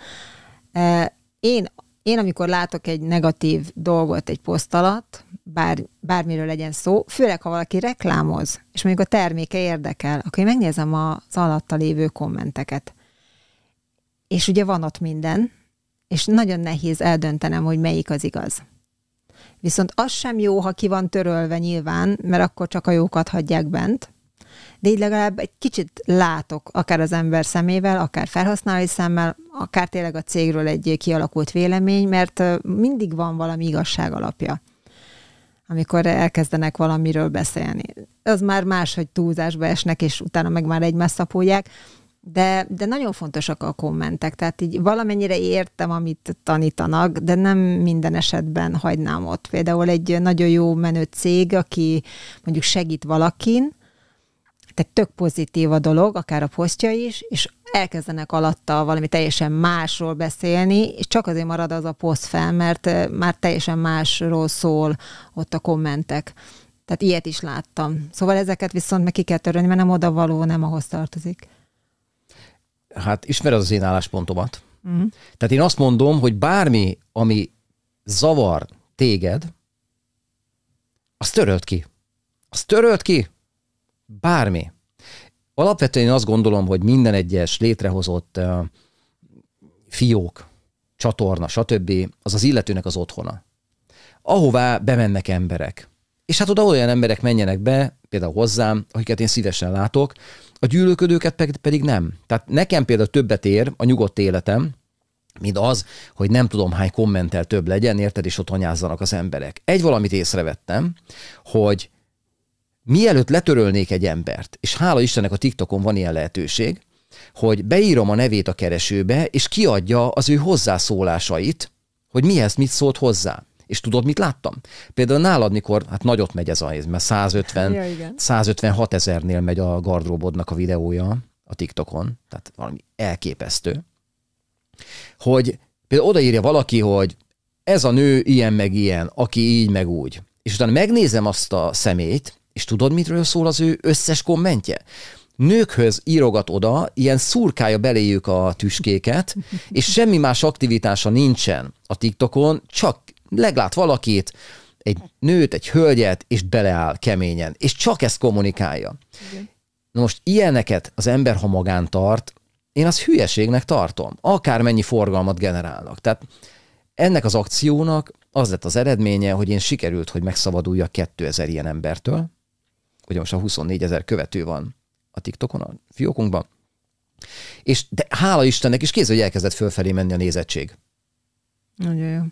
[1.40, 1.66] Én
[2.02, 7.50] én amikor látok egy negatív dolgot egy poszt alatt, bár, bármiről legyen szó, főleg ha
[7.50, 12.94] valaki reklámoz, és mondjuk a terméke érdekel, akkor én megnézem az alatta lévő kommenteket.
[14.28, 15.52] És ugye van ott minden,
[16.08, 18.62] és nagyon nehéz eldöntenem, hogy melyik az igaz.
[19.60, 23.66] Viszont az sem jó, ha ki van törölve nyilván, mert akkor csak a jókat hagyják
[23.66, 24.12] bent,
[24.80, 30.14] de így legalább egy kicsit látok, akár az ember szemével, akár felhasználói szemmel, akár tényleg
[30.14, 34.60] a cégről egy kialakult vélemény, mert mindig van valami igazság alapja
[35.70, 37.82] amikor elkezdenek valamiről beszélni.
[38.22, 41.68] Az már más, hogy túlzásba esnek, és utána meg már egymás szapolják,
[42.20, 48.14] de, de nagyon fontosak a kommentek, tehát így valamennyire értem, amit tanítanak, de nem minden
[48.14, 49.46] esetben hagynám ott.
[49.50, 52.02] Például egy nagyon jó menő cég, aki
[52.44, 53.78] mondjuk segít valakin,
[54.74, 60.14] tehát tök pozitív a dolog, akár a posztja is, és elkezdenek alatta valami teljesen másról
[60.14, 64.96] beszélni, és csak azért marad az a poszt fel, mert már teljesen másról szól
[65.34, 66.32] ott a kommentek.
[66.84, 68.08] Tehát ilyet is láttam.
[68.12, 71.48] Szóval ezeket viszont meg ki kell törölni, mert nem oda való, nem ahhoz tartozik.
[73.00, 74.62] Hát ismered az én álláspontomat.
[74.84, 75.10] Uh-huh.
[75.36, 77.50] Tehát én azt mondom, hogy bármi, ami
[78.04, 79.52] zavar téged,
[81.16, 81.86] az törölt ki.
[82.48, 83.28] Az törölt ki,
[84.20, 84.72] Bármi.
[85.54, 88.64] Alapvetően én azt gondolom, hogy minden egyes létrehozott uh,
[89.88, 90.46] fiók,
[90.96, 91.92] csatorna, stb.
[92.22, 93.44] az az illetőnek az otthona.
[94.22, 95.88] Ahová bemennek emberek.
[96.24, 100.12] És hát oda olyan emberek menjenek be, például hozzám, akiket én szívesen látok,
[100.62, 102.12] a gyűlölködőket pedig nem.
[102.26, 104.70] Tehát nekem például többet ér a nyugodt életem,
[105.40, 109.62] mint az, hogy nem tudom hány kommentel több legyen, érted, és ott anyázzanak az emberek.
[109.64, 110.94] Egy valamit észrevettem,
[111.44, 111.90] hogy
[112.82, 116.80] mielőtt letörölnék egy embert, és hála Istennek a TikTokon van ilyen lehetőség,
[117.34, 121.72] hogy beírom a nevét a keresőbe, és kiadja az ő hozzászólásait,
[122.10, 123.44] hogy mihez mit szólt hozzá.
[123.70, 124.54] És tudod, mit láttam?
[124.94, 129.80] Például nálad, mikor, hát nagyot megy ez a mert 150, ja, 156 ezernél megy a
[129.80, 133.84] gardróbodnak a videója a TikTokon, tehát valami elképesztő,
[135.18, 137.16] hogy például odaírja valaki, hogy
[137.64, 140.22] ez a nő ilyen meg ilyen, aki így meg úgy.
[140.42, 144.82] És utána megnézem azt a szemét, és tudod, mitről szól az ő összes kommentje?
[145.36, 149.36] Nőkhöz írogat oda, ilyen szurkálja beléjük a tüskéket,
[149.68, 152.98] és semmi más aktivitása nincsen a TikTokon, csak
[153.30, 154.32] leglát valakit,
[154.78, 158.94] egy nőt, egy hölgyet, és beleáll keményen, és csak ezt kommunikálja.
[159.30, 159.48] Igen.
[159.92, 162.32] Na most ilyeneket az ember, ha magán tart,
[162.72, 165.98] én azt hülyeségnek tartom, akármennyi forgalmat generálnak.
[165.98, 166.22] Tehát
[166.94, 172.30] ennek az akciónak az lett az eredménye, hogy én sikerült, hogy megszabaduljak 2000 ilyen embertől,
[173.08, 174.76] ugye most a 24 ezer követő van
[175.10, 176.46] a TikTokon, a fiókunkban,
[177.62, 180.76] és de hála Istennek is kéz, hogy elkezdett fölfelé menni a nézettség.
[181.76, 182.22] Nagyon jó.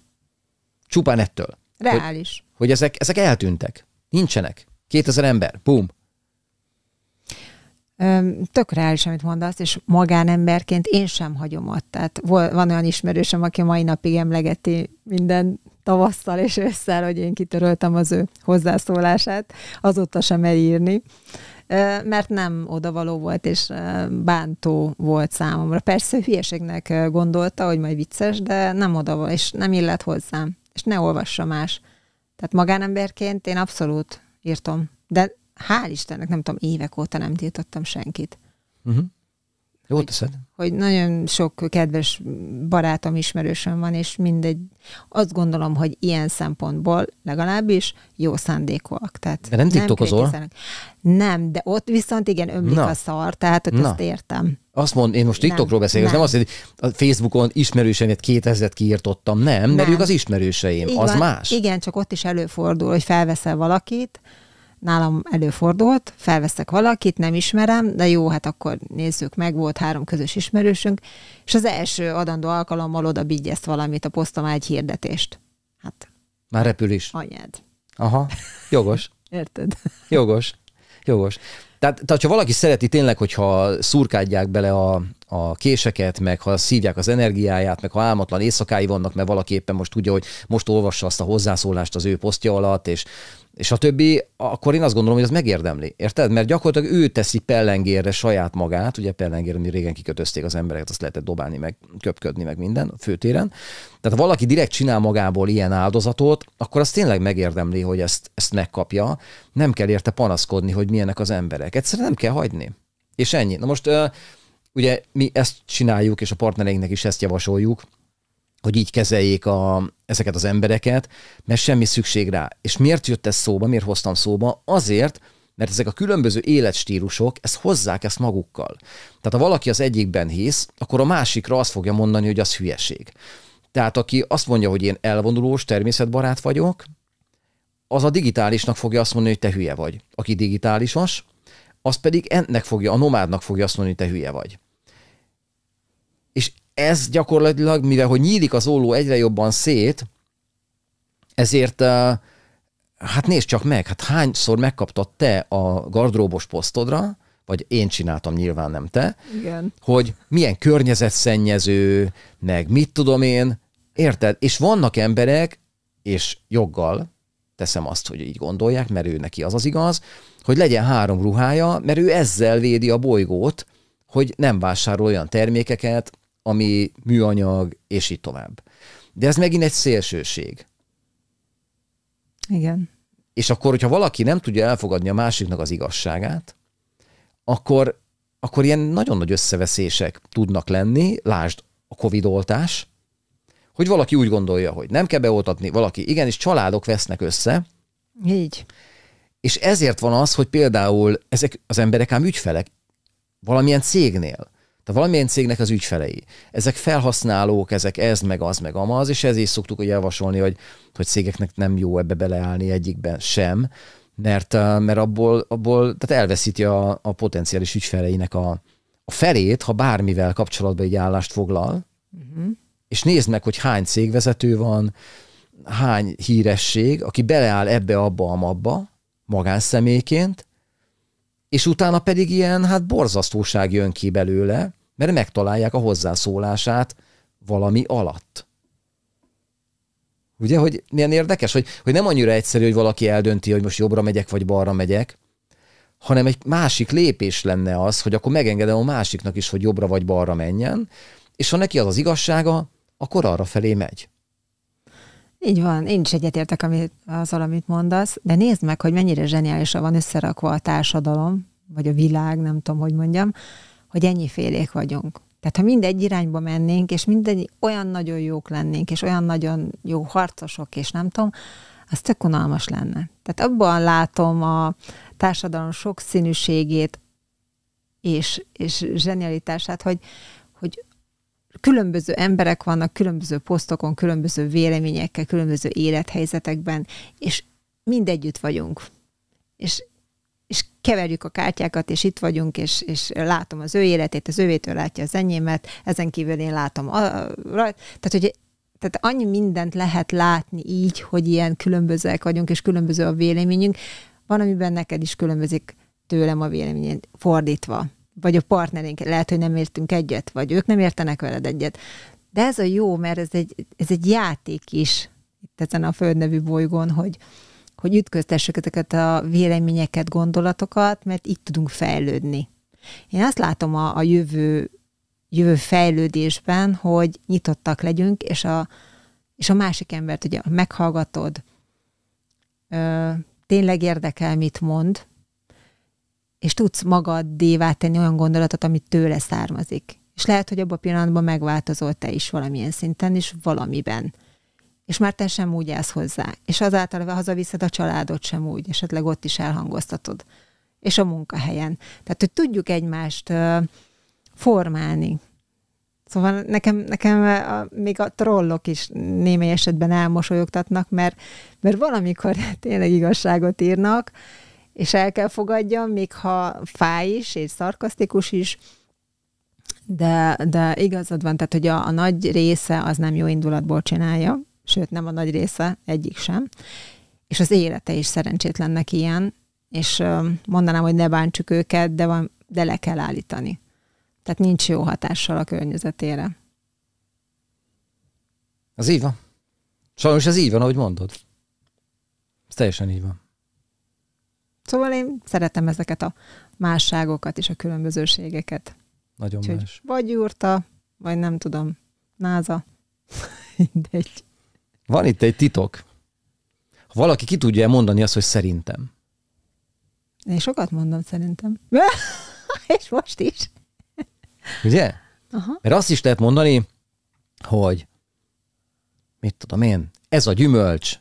[0.89, 1.59] Csupán ettől.
[1.79, 2.45] Reális.
[2.47, 3.87] Hogy, hogy ezek, ezek eltűntek.
[4.09, 4.67] Nincsenek.
[4.89, 5.61] 2000 ember.
[5.63, 5.87] Bum.
[8.53, 11.87] Tök reális, amit mondasz, és magánemberként én sem hagyom ott.
[11.91, 17.95] Tehát van olyan ismerősöm, aki mai napig emlegeti minden tavasszal és ősszel, hogy én kitöröltem
[17.95, 21.03] az ő hozzászólását, azóta sem elírni
[22.05, 23.73] mert nem odavaló volt, és
[24.11, 25.81] bántó volt számomra.
[25.81, 31.01] Persze hülyeségnek gondolta, hogy majd vicces, de nem odavaló, és nem illet hozzám, és ne
[31.01, 31.81] olvassa más.
[32.37, 35.33] Tehát magánemberként én abszolút írtam, de
[35.69, 38.39] hál' Istennek, nem tudom, évek óta nem tiltottam senkit.
[38.85, 39.05] Uh-huh.
[39.87, 40.39] Jó teszed.
[40.57, 42.21] Hogy nagyon sok kedves
[42.69, 44.59] barátom, ismerősöm van, és mindegy,
[45.09, 49.19] azt gondolom, hogy ilyen szempontból legalábbis jó szándékúak.
[49.19, 50.31] Tehát de nem tiktokozol?
[51.01, 52.87] Nem, de ott viszont igen, ömlik Na.
[52.87, 53.89] a szar, tehát ott Na.
[53.89, 54.59] azt értem.
[54.79, 56.15] Azt mond, én most TikTokról beszélek, nem.
[56.17, 60.99] nem azt, hogy a Facebookon ismerőseimet 2000 kiírtottam, nem, nem, mert ők az ismerőseim, Így
[60.99, 61.19] az van.
[61.19, 61.51] más.
[61.51, 64.21] Igen, csak ott is előfordul, hogy felveszel valakit,
[64.79, 70.37] nálam előfordult, felveszek valakit, nem ismerem, de jó, hát akkor nézzük meg, volt három közös
[70.37, 71.01] ismerősünk,
[71.45, 75.41] és az első adandó alkalommal oda ezt valamit, a posztom egy hirdetést.
[75.79, 76.09] Hát.
[76.49, 77.09] Már repül is.
[77.13, 77.63] Anyád.
[77.97, 78.27] Aha,
[78.71, 79.11] jogos.
[79.31, 79.73] Érted?
[80.09, 80.53] Jogos.
[81.05, 81.39] Jogos.
[81.79, 86.97] Tehát, tehát, ha valaki szereti tényleg, hogyha szurkádják bele a, a késeket, meg ha szívják
[86.97, 91.07] az energiáját, meg ha álmatlan éjszakái vannak, mert valaki éppen most tudja, hogy most olvassa
[91.07, 93.05] azt a hozzászólást az ő posztja alatt, és
[93.59, 95.95] és a többi, akkor én azt gondolom, hogy az megérdemli.
[95.97, 96.31] Érted?
[96.31, 101.01] Mert gyakorlatilag ő teszi pellengérre saját magát, ugye pellengérre, mi régen kikötözték az embereket, azt
[101.01, 103.49] lehetett dobálni, meg köpködni, meg minden a főtéren.
[104.01, 108.55] Tehát ha valaki direkt csinál magából ilyen áldozatot, akkor az tényleg megérdemli, hogy ezt, ezt
[108.55, 109.19] megkapja.
[109.53, 111.75] Nem kell érte panaszkodni, hogy milyenek az emberek.
[111.75, 112.71] Egyszerűen nem kell hagyni.
[113.15, 113.57] És ennyi.
[113.57, 113.91] Na most
[114.73, 117.83] ugye mi ezt csináljuk, és a partnereinknek is ezt javasoljuk,
[118.69, 121.09] hogy így kezeljék a, ezeket az embereket,
[121.45, 122.49] mert semmi szükség rá.
[122.61, 124.63] És miért jött ez szóba, miért hoztam szóba?
[124.65, 125.21] Azért,
[125.55, 128.77] mert ezek a különböző életstílusok ezt hozzák ezt magukkal.
[129.21, 133.13] Tehát ha valaki az egyikben hisz, akkor a másikra azt fogja mondani, hogy az hülyeség.
[133.71, 136.85] Tehát aki azt mondja, hogy én elvonulós, természetbarát vagyok,
[137.87, 140.05] az a digitálisnak fogja azt mondani, hogy te hülye vagy.
[140.15, 141.25] Aki digitálisos,
[141.83, 144.59] az pedig ennek fogja, a nomádnak fogja azt mondani, hogy te hülye vagy.
[146.79, 150.05] Ez gyakorlatilag, mivel hogy nyílik az óló egyre jobban szét,
[151.35, 151.81] ezért
[152.99, 158.71] hát nézd csak meg, hát hányszor megkaptad te a gardróbos posztodra, vagy én csináltam, nyilván
[158.71, 159.73] nem te, Igen.
[159.81, 163.59] hogy milyen környezetszennyező, meg mit tudom én,
[163.95, 164.37] érted?
[164.39, 165.59] És vannak emberek,
[166.03, 167.09] és joggal
[167.57, 170.01] teszem azt, hogy így gondolják, mert ő neki az az igaz,
[170.43, 173.67] hogy legyen három ruhája, mert ő ezzel védi a bolygót,
[174.07, 176.18] hogy nem vásárol olyan termékeket,
[176.49, 178.63] ami műanyag, és így tovább.
[179.13, 180.67] De ez megint egy szélsőség.
[182.49, 182.89] Igen.
[183.35, 186.57] És akkor, hogyha valaki nem tudja elfogadni a másiknak az igazságát,
[187.45, 188.01] akkor,
[188.41, 192.89] akkor ilyen nagyon nagy összeveszések tudnak lenni, lásd a Covid-oltás,
[193.75, 197.67] hogy valaki úgy gondolja, hogy nem kell beoltatni, valaki igenis családok vesznek össze.
[198.27, 198.67] Így.
[199.41, 202.67] És ezért van az, hogy például ezek az emberek ám ügyfelek
[203.41, 204.51] valamilyen cégnél,
[204.89, 206.23] tehát valamilyen cégnek az ügyfelei.
[206.51, 210.57] Ezek felhasználók, ezek ez, meg az, meg amaz, és ezért szoktuk hogy javasolni, hogy,
[210.95, 213.71] hogy cégeknek nem jó ebbe beleállni egyikben sem,
[214.15, 218.63] mert, mert abból, abból tehát elveszíti a, a potenciális ügyfeleinek a,
[219.05, 222.53] a felét, ha bármivel kapcsolatban egy állást foglal, uh-huh.
[222.89, 224.95] és nézd meg, hogy hány cégvezető van,
[225.65, 228.89] hány híresség, aki beleáll ebbe, abba, amabba,
[229.25, 230.47] magánszemélyként,
[231.49, 236.97] és utána pedig ilyen, hát borzasztóság jön ki belőle, mert megtalálják a hozzászólását
[237.47, 238.47] valami alatt.
[240.39, 244.03] Ugye, hogy milyen érdekes, hogy, hogy nem annyira egyszerű, hogy valaki eldönti, hogy most jobbra
[244.03, 245.19] megyek, vagy balra megyek,
[245.99, 250.05] hanem egy másik lépés lenne az, hogy akkor megengedem a másiknak is, hogy jobbra vagy
[250.05, 250.89] balra menjen,
[251.37, 254.09] és ha neki az az igazsága, akkor arra felé megy.
[255.39, 259.83] Így van, én is egyetértek amit, azzal, amit mondasz, de nézd meg, hogy mennyire zseniálisan
[259.83, 263.33] van összerakva a társadalom, vagy a világ, nem tudom, hogy mondjam,
[263.89, 265.21] hogy ennyi félék vagyunk.
[265.41, 270.03] Tehát ha mindegy irányba mennénk, és mindegy olyan nagyon jók lennénk, és olyan nagyon jó
[270.03, 271.31] harcosok, és nem tudom,
[271.91, 273.11] az tök unalmas lenne.
[273.23, 274.75] Tehát abban látom a
[275.17, 277.01] társadalom sokszínűségét,
[278.01, 279.99] és, és zsenialitását, hogy,
[280.59, 280.85] hogy
[281.61, 286.87] különböző emberek vannak, különböző posztokon, különböző véleményekkel, különböző élethelyzetekben,
[287.19, 287.45] és
[287.83, 288.83] mindegyütt vagyunk.
[289.57, 289.85] És,
[290.49, 294.75] és keverjük a kártyákat, és itt vagyunk, és, és látom az ő életét, az ővétől
[294.75, 296.89] látja az enyémet, ezen kívül én látom.
[296.89, 298.35] A, a, tehát, hogy
[298.79, 303.77] tehát annyi mindent lehet látni így, hogy ilyen különbözőek vagyunk, és különböző a véleményünk.
[304.27, 307.87] Van, amiben neked is különbözik tőlem a véleményed, fordítva.
[308.21, 311.79] Vagy a partnerénk, lehet, hogy nem értünk egyet, vagy ők nem értenek veled egyet.
[312.31, 315.11] De ez a jó, mert ez egy, ez egy játék is
[315.43, 317.17] itt ezen a földnevű bolygón, hogy,
[317.81, 322.49] hogy ütköztessük ezeket a véleményeket, gondolatokat, mert így tudunk fejlődni.
[323.09, 324.71] Én azt látom a, a jövő,
[325.29, 328.69] jövő fejlődésben, hogy nyitottak legyünk, és a,
[329.37, 331.43] és a másik embert ugye meghallgatod,
[332.69, 333.11] ö,
[333.47, 335.07] tényleg érdekel, mit mond,
[336.39, 340.01] és tudsz magaddévá tenni olyan gondolatot, amit tőle származik.
[340.15, 344.15] És lehet, hogy abban a pillanatban megváltozol te is valamilyen szinten, és valamiben
[344.89, 346.35] és már te sem úgy állsz hozzá.
[346.45, 350.25] És azáltal hazaviszed a családot sem úgy, esetleg ott is elhangoztatod.
[350.81, 351.79] És a munkahelyen.
[351.79, 353.63] Tehát, hogy tudjuk egymást uh,
[354.35, 355.21] formálni.
[356.05, 361.21] Szóval nekem, nekem a, még a trollok is némely esetben elmosolyogtatnak, mert,
[361.61, 364.11] mert valamikor tényleg igazságot írnak,
[364.73, 368.59] és el kell fogadjam, még ha fáj is, és szarkasztikus is,
[369.87, 374.47] de, de igazad van, tehát hogy a, a nagy része az nem jó indulatból csinálja,
[374.69, 376.49] sőt nem a nagy része, egyik sem.
[377.27, 379.35] És az élete is szerencsétlennek ilyen,
[379.71, 380.03] és
[380.47, 383.61] mondanám, hogy ne bántsuk őket, de, van, de le kell állítani.
[384.23, 386.37] Tehát nincs jó hatással a környezetére.
[388.75, 389.19] Az így van.
[389.95, 391.11] Sajnos ez így van, ahogy mondod.
[392.49, 393.21] Ez teljesen így van.
[394.63, 396.15] Szóval én szeretem ezeket a
[396.57, 398.77] másságokat és a különbözőségeket.
[399.17, 399.81] Nagyon Úgyhogy más.
[399.85, 400.65] Vagy gyurta,
[400.97, 401.77] vagy nem tudom,
[402.17, 402.65] náza.
[403.57, 404.25] Mindegy.
[404.89, 405.85] Van itt egy titok.
[406.71, 408.91] Ha valaki ki tudja mondani azt, hogy szerintem.
[410.25, 411.61] Én sokat mondom szerintem.
[412.79, 413.51] És most is.
[414.65, 414.95] Ugye?
[415.31, 415.59] Aha.
[415.63, 416.67] Mert azt is lehet mondani,
[417.45, 417.87] hogy
[419.21, 420.99] mit tudom én, ez a gyümölcs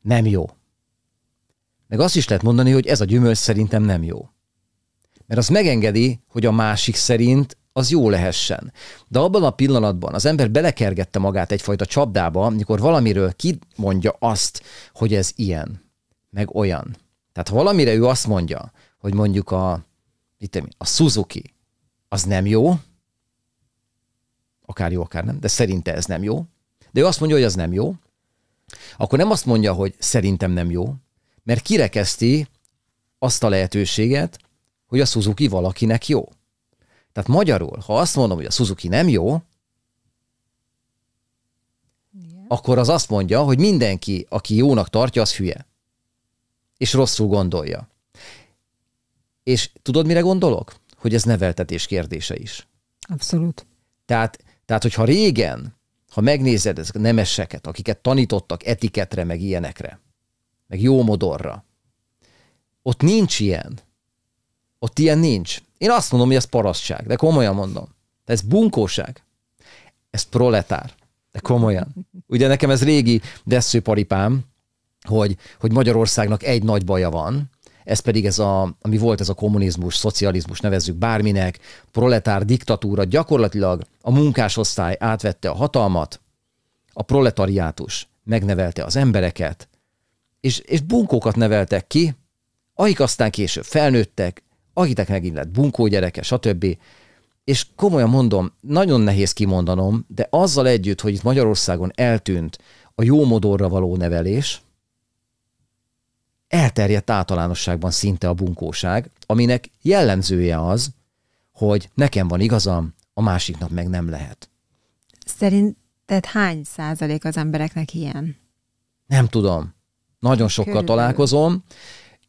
[0.00, 0.46] nem jó.
[1.86, 4.28] Meg azt is lehet mondani, hogy ez a gyümölcs szerintem nem jó.
[5.26, 8.72] Mert az megengedi, hogy a másik szerint az jó lehessen.
[9.08, 15.14] De abban a pillanatban az ember belekergette magát egyfajta csapdába, amikor valamiről kimondja azt, hogy
[15.14, 15.82] ez ilyen,
[16.30, 16.96] meg olyan.
[17.32, 19.84] Tehát ha valamire ő azt mondja, hogy mondjuk a,
[20.38, 21.54] itt, a Suzuki,
[22.08, 22.74] az nem jó,
[24.66, 26.44] akár jó, akár nem, de szerinte ez nem jó,
[26.90, 27.94] de ő azt mondja, hogy az nem jó,
[28.96, 30.94] akkor nem azt mondja, hogy szerintem nem jó,
[31.42, 32.48] mert kirekeszti
[33.18, 34.38] azt a lehetőséget,
[34.86, 36.28] hogy a Suzuki valakinek jó.
[37.12, 39.42] Tehát magyarul, ha azt mondom, hogy a Suzuki nem jó,
[42.22, 42.44] Igen.
[42.48, 45.66] akkor az azt mondja, hogy mindenki, aki jónak tartja, az hülye.
[46.76, 47.88] És rosszul gondolja.
[49.42, 50.74] És tudod, mire gondolok?
[50.96, 52.66] Hogy ez neveltetés kérdése is.
[53.08, 53.66] Abszolút.
[54.04, 55.76] Tehát, tehát hogyha régen,
[56.10, 60.00] ha megnézed ezek a nemeseket, akiket tanítottak etiketre, meg ilyenekre,
[60.66, 61.64] meg jó modorra,
[62.82, 63.78] ott nincs ilyen.
[64.78, 65.62] Ott ilyen nincs.
[65.82, 67.88] Én azt mondom, hogy ez parasztság, de komolyan mondom.
[68.24, 69.24] Ez bunkóság.
[70.10, 70.92] Ez proletár.
[71.32, 71.94] De komolyan.
[72.26, 74.40] Ugye nekem ez régi desszőparipám,
[75.06, 77.50] hogy, hogy Magyarországnak egy nagy baja van,
[77.84, 81.58] ez pedig ez a, ami volt ez a kommunizmus, szocializmus, nevezzük bárminek,
[81.90, 86.20] proletár diktatúra, gyakorlatilag a munkásosztály átvette a hatalmat,
[86.92, 89.68] a proletariátus megnevelte az embereket,
[90.40, 92.14] és, és bunkókat neveltek ki,
[92.74, 94.42] akik aztán később felnőttek,
[94.72, 96.76] akitek megint lett bunkó gyereke, stb.
[97.44, 102.58] És komolyan mondom, nagyon nehéz kimondanom, de azzal együtt, hogy itt Magyarországon eltűnt
[102.94, 104.62] a jó modorra való nevelés,
[106.48, 110.90] elterjedt általánosságban szinte a bunkóság, aminek jellemzője az,
[111.52, 114.50] hogy nekem van igazam, a másiknak meg nem lehet.
[115.26, 118.36] Szerinted hány százalék az embereknek ilyen?
[119.06, 119.74] Nem tudom.
[120.18, 121.02] Nagyon sokkal Körülbelül.
[121.02, 121.64] találkozom.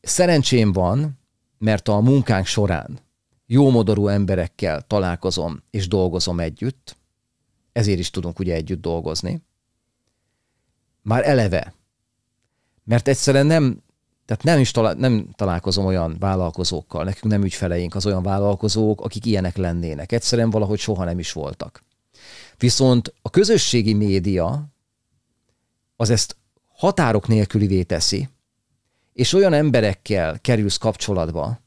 [0.02, 1.20] Szerencsém van,
[1.64, 3.00] mert a munkánk során
[3.46, 6.96] jómodorú emberekkel találkozom és dolgozom együtt,
[7.72, 9.42] ezért is tudunk ugye együtt dolgozni.
[11.02, 11.74] Már eleve.
[12.84, 13.84] Mert egyszerűen nem,
[14.26, 19.26] tehát nem is talál, nem találkozom olyan vállalkozókkal, nekünk nem ügyfeleink az olyan vállalkozók, akik
[19.26, 20.12] ilyenek lennének.
[20.12, 21.84] Egyszerűen valahogy soha nem is voltak.
[22.58, 24.66] Viszont a közösségi média
[25.96, 26.36] az ezt
[26.68, 28.30] határok nélkülivé teszi,
[29.14, 31.60] és olyan emberekkel kerülsz kapcsolatba,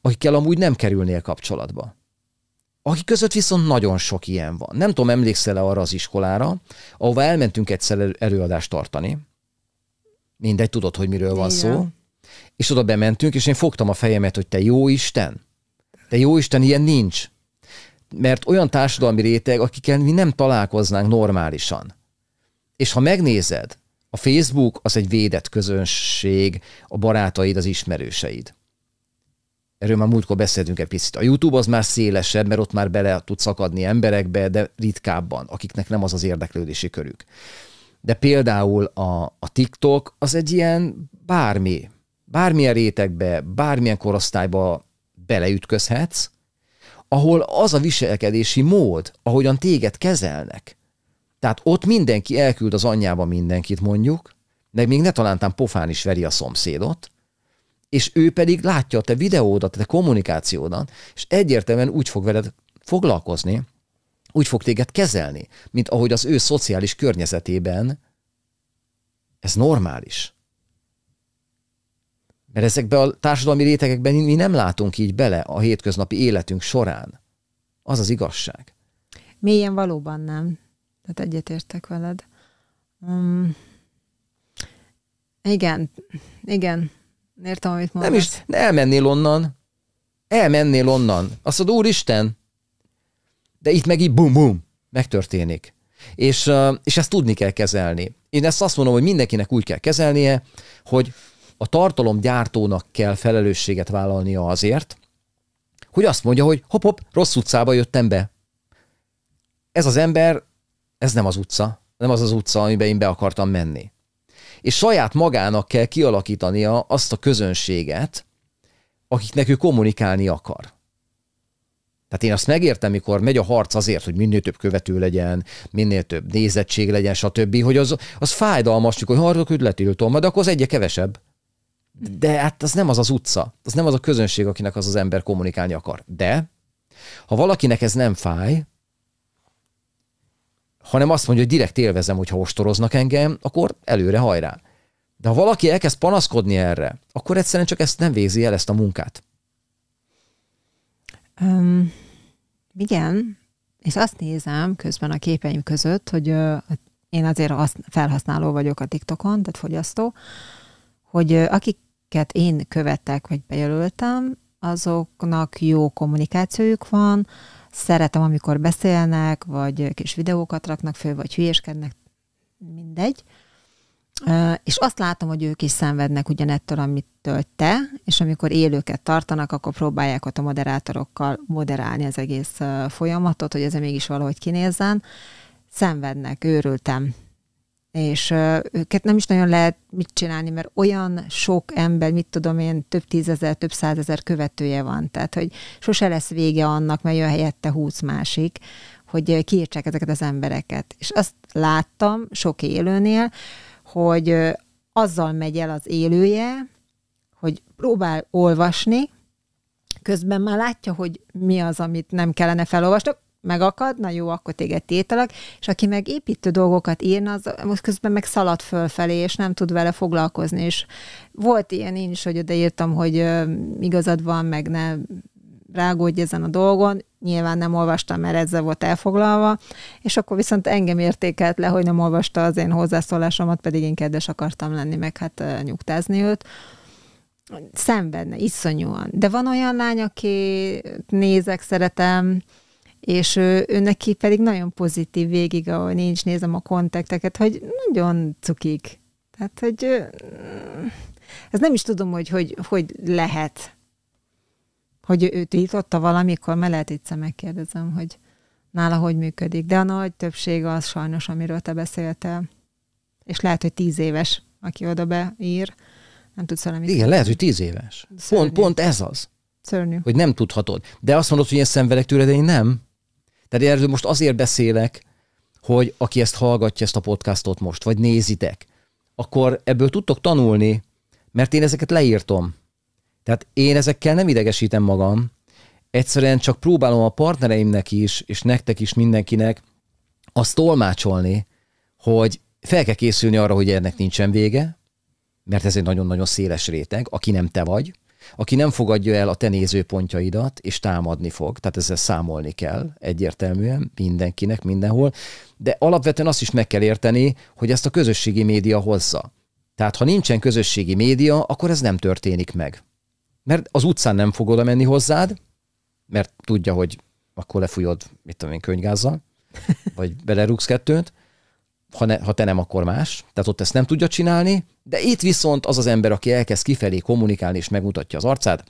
[0.00, 1.96] akikkel amúgy nem kerülnél kapcsolatba.
[2.82, 4.76] Akik között viszont nagyon sok ilyen van.
[4.76, 6.60] Nem tudom, emlékszel-e arra az iskolára,
[6.98, 9.18] ahova elmentünk egyszer előadást tartani.
[10.36, 11.58] Mindegy, tudod, hogy miről van Igen.
[11.58, 11.86] szó.
[12.56, 15.40] És oda bementünk, és én fogtam a fejemet, hogy te jó Isten,
[16.08, 17.30] te jó Isten, ilyen nincs.
[18.16, 21.94] Mert olyan társadalmi réteg, akikkel mi nem találkoznánk normálisan.
[22.76, 23.78] És ha megnézed,
[24.14, 28.54] a Facebook az egy védett közönség, a barátaid, az ismerőseid.
[29.78, 31.16] Erről már múltkor beszéltünk egy picit.
[31.16, 35.88] A YouTube az már szélesebb, mert ott már bele tud szakadni emberekbe, de ritkábban, akiknek
[35.88, 37.24] nem az az érdeklődési körük.
[38.00, 41.90] De például a, a TikTok az egy ilyen bármi,
[42.24, 44.86] bármilyen rétegbe, bármilyen korosztályba
[45.26, 46.30] beleütközhetsz,
[47.08, 50.76] ahol az a viselkedési mód, ahogyan téged kezelnek.
[51.44, 54.34] Tehát ott mindenki elküld az anyjába mindenkit mondjuk,
[54.70, 57.10] de még ne talántán pofán is veri a szomszédot,
[57.88, 62.52] és ő pedig látja a te videódat, a te kommunikációdat, és egyértelműen úgy fog veled
[62.80, 63.62] foglalkozni,
[64.32, 67.98] úgy fog téged kezelni, mint ahogy az ő szociális környezetében
[69.40, 70.34] ez normális.
[72.52, 77.20] Mert ezekben a társadalmi rétegekben mi nem látunk így bele a hétköznapi életünk során.
[77.82, 78.74] Az az igazság.
[79.38, 80.62] Mélyen valóban nem.
[81.04, 82.24] Tehát egyetértek veled.
[83.00, 83.56] Um,
[85.42, 85.90] igen,
[86.42, 86.90] igen.
[87.44, 88.12] Értem, amit mondasz.
[88.12, 89.58] Nem is, elmennél onnan.
[90.28, 91.30] Elmennél onnan.
[91.42, 92.36] Azt mondod, úristen,
[93.58, 95.74] de itt meg így bum-bum, megtörténik.
[96.14, 96.50] És,
[96.82, 98.14] és ezt tudni kell kezelni.
[98.30, 100.42] Én ezt azt mondom, hogy mindenkinek úgy kell kezelnie,
[100.84, 101.12] hogy
[101.56, 104.98] a tartalomgyártónak kell felelősséget vállalnia azért,
[105.90, 108.30] hogy azt mondja, hogy hop-hop, rossz utcába jöttem be.
[109.72, 110.42] Ez az ember,
[111.04, 113.92] ez nem az utca, nem az az utca, amiben én be akartam menni
[114.64, 118.26] és saját magának kell kialakítania azt a közönséget,
[119.08, 120.72] akiknek ő kommunikálni akar.
[122.08, 126.02] Tehát én azt megértem, mikor megy a harc azért, hogy minél több követő legyen, minél
[126.02, 130.48] több nézettség legyen, stb., hogy az, az fájdalmas, hogy harcok, hogy letiltom, de akkor az
[130.48, 131.20] egyre kevesebb.
[132.18, 134.96] De hát az nem az az utca, az nem az a közönség, akinek az az
[134.96, 136.02] ember kommunikálni akar.
[136.06, 136.50] De
[137.26, 138.64] ha valakinek ez nem fáj,
[140.84, 144.60] hanem azt mondja, hogy direkt élvezem, hogyha ostoroznak engem, akkor előre hajrá.
[145.16, 148.72] De ha valaki elkezd panaszkodni erre, akkor egyszerűen csak ezt nem végzi el, ezt a
[148.72, 149.22] munkát.
[151.40, 151.92] Um,
[152.76, 153.38] igen,
[153.78, 156.56] és azt nézem közben a képeim között, hogy uh,
[157.08, 160.14] én azért azt felhasználó vagyok a TikTokon, tehát fogyasztó,
[161.02, 167.26] hogy uh, akiket én követek, vagy bejelöltem, azoknak jó kommunikációjuk van,
[167.74, 171.92] szeretem, amikor beszélnek, vagy kis videókat raknak föl, vagy hülyéskednek,
[172.74, 173.24] mindegy.
[174.64, 179.72] És azt látom, hogy ők is szenvednek ugyanettől, amitől te, és amikor élőket tartanak, akkor
[179.72, 185.02] próbálják ott a moderátorokkal moderálni az egész folyamatot, hogy ez mégis valahogy kinézzen.
[185.70, 187.14] Szenvednek, őrültem
[187.94, 188.30] és
[188.72, 193.04] őket nem is nagyon lehet mit csinálni, mert olyan sok ember, mit tudom én, több
[193.04, 198.00] tízezer, több százezer követője van, tehát hogy sose lesz vége annak, mert jön helyette húsz
[198.00, 198.58] másik,
[199.08, 200.94] hogy kiírtsák ezeket az embereket.
[200.98, 203.30] És azt láttam sok élőnél,
[203.84, 204.36] hogy
[204.92, 206.68] azzal megy el az élője,
[207.40, 209.10] hogy próbál olvasni,
[210.02, 213.10] közben már látja, hogy mi az, amit nem kellene felolvasni,
[213.44, 218.12] megakad, na jó, akkor téged tételek, és aki meg építő dolgokat írna, az most közben
[218.12, 220.86] meg szalad fölfelé, és nem tud vele foglalkozni, és
[221.32, 223.26] volt ilyen én is, hogy odaírtam, hogy
[223.80, 224.94] igazad van, meg ne
[225.72, 229.58] rágódj ezen a dolgon, nyilván nem olvastam, mert ezzel volt elfoglalva,
[230.00, 234.28] és akkor viszont engem értékelt le, hogy nem olvasta az én hozzászólásomat, pedig én kedves
[234.28, 236.44] akartam lenni, meg hát nyugtázni őt
[237.72, 239.08] szenvedne, iszonyúan.
[239.10, 242.42] De van olyan lány, aki nézek, szeretem,
[243.04, 248.36] és ő, ő neki pedig nagyon pozitív végig, ahol nincs, nézem a kontakteket, hogy nagyon
[248.40, 249.00] cukik.
[249.36, 249.84] Tehát, hogy
[251.50, 253.76] ez nem is tudom, hogy hogy, hogy lehet,
[255.02, 258.18] hogy ő tiltotta valamikor, mert lehet egyszer megkérdezem, hogy
[258.70, 259.64] nála hogy működik.
[259.64, 262.48] De a nagy többség az sajnos, amiről te beszéltél.
[263.24, 265.74] És lehet, hogy tíz éves, aki oda beír,
[266.34, 266.88] nem tudsz valamit.
[266.88, 268.06] Igen, lehet, hogy tíz éves.
[268.28, 269.28] Pont, pont ez az.
[269.60, 269.98] Szörnyű.
[270.02, 270.82] Hogy nem tudhatod.
[271.00, 272.82] De azt mondod, hogy én szenvedek tőle, de én nem.
[273.48, 275.04] Tehát erről most azért beszélek,
[275.62, 278.66] hogy aki ezt hallgatja, ezt a podcastot most, vagy nézitek,
[279.14, 280.82] akkor ebből tudtok tanulni,
[281.32, 282.54] mert én ezeket leírtom.
[283.22, 285.30] Tehát én ezekkel nem idegesítem magam,
[285.90, 289.62] egyszerűen csak próbálom a partnereimnek is, és nektek is mindenkinek
[290.32, 291.46] azt tolmácsolni,
[291.98, 294.78] hogy fel kell készülni arra, hogy ennek nincsen vége,
[295.44, 297.92] mert ez egy nagyon-nagyon széles réteg, aki nem te vagy,
[298.36, 301.58] aki nem fogadja el a te nézőpontjaidat, és támadni fog.
[301.58, 305.12] Tehát ezzel számolni kell egyértelműen mindenkinek, mindenhol.
[305.56, 309.32] De alapvetően azt is meg kell érteni, hogy ezt a közösségi média hozza.
[309.74, 312.82] Tehát ha nincsen közösségi média, akkor ez nem történik meg.
[313.42, 315.34] Mert az utcán nem fog oda menni hozzád,
[316.06, 316.98] mert tudja, hogy
[317.34, 319.22] akkor lefújod, mit tudom én, könygázzal,
[319.94, 321.12] vagy belerúgsz kettőt,
[321.94, 323.24] ha, ne, ha te nem, akkor más.
[323.32, 326.98] Tehát ott ezt nem tudja csinálni, de itt viszont az az ember, aki elkezd kifelé
[326.98, 328.64] kommunikálni és megmutatja az arcát,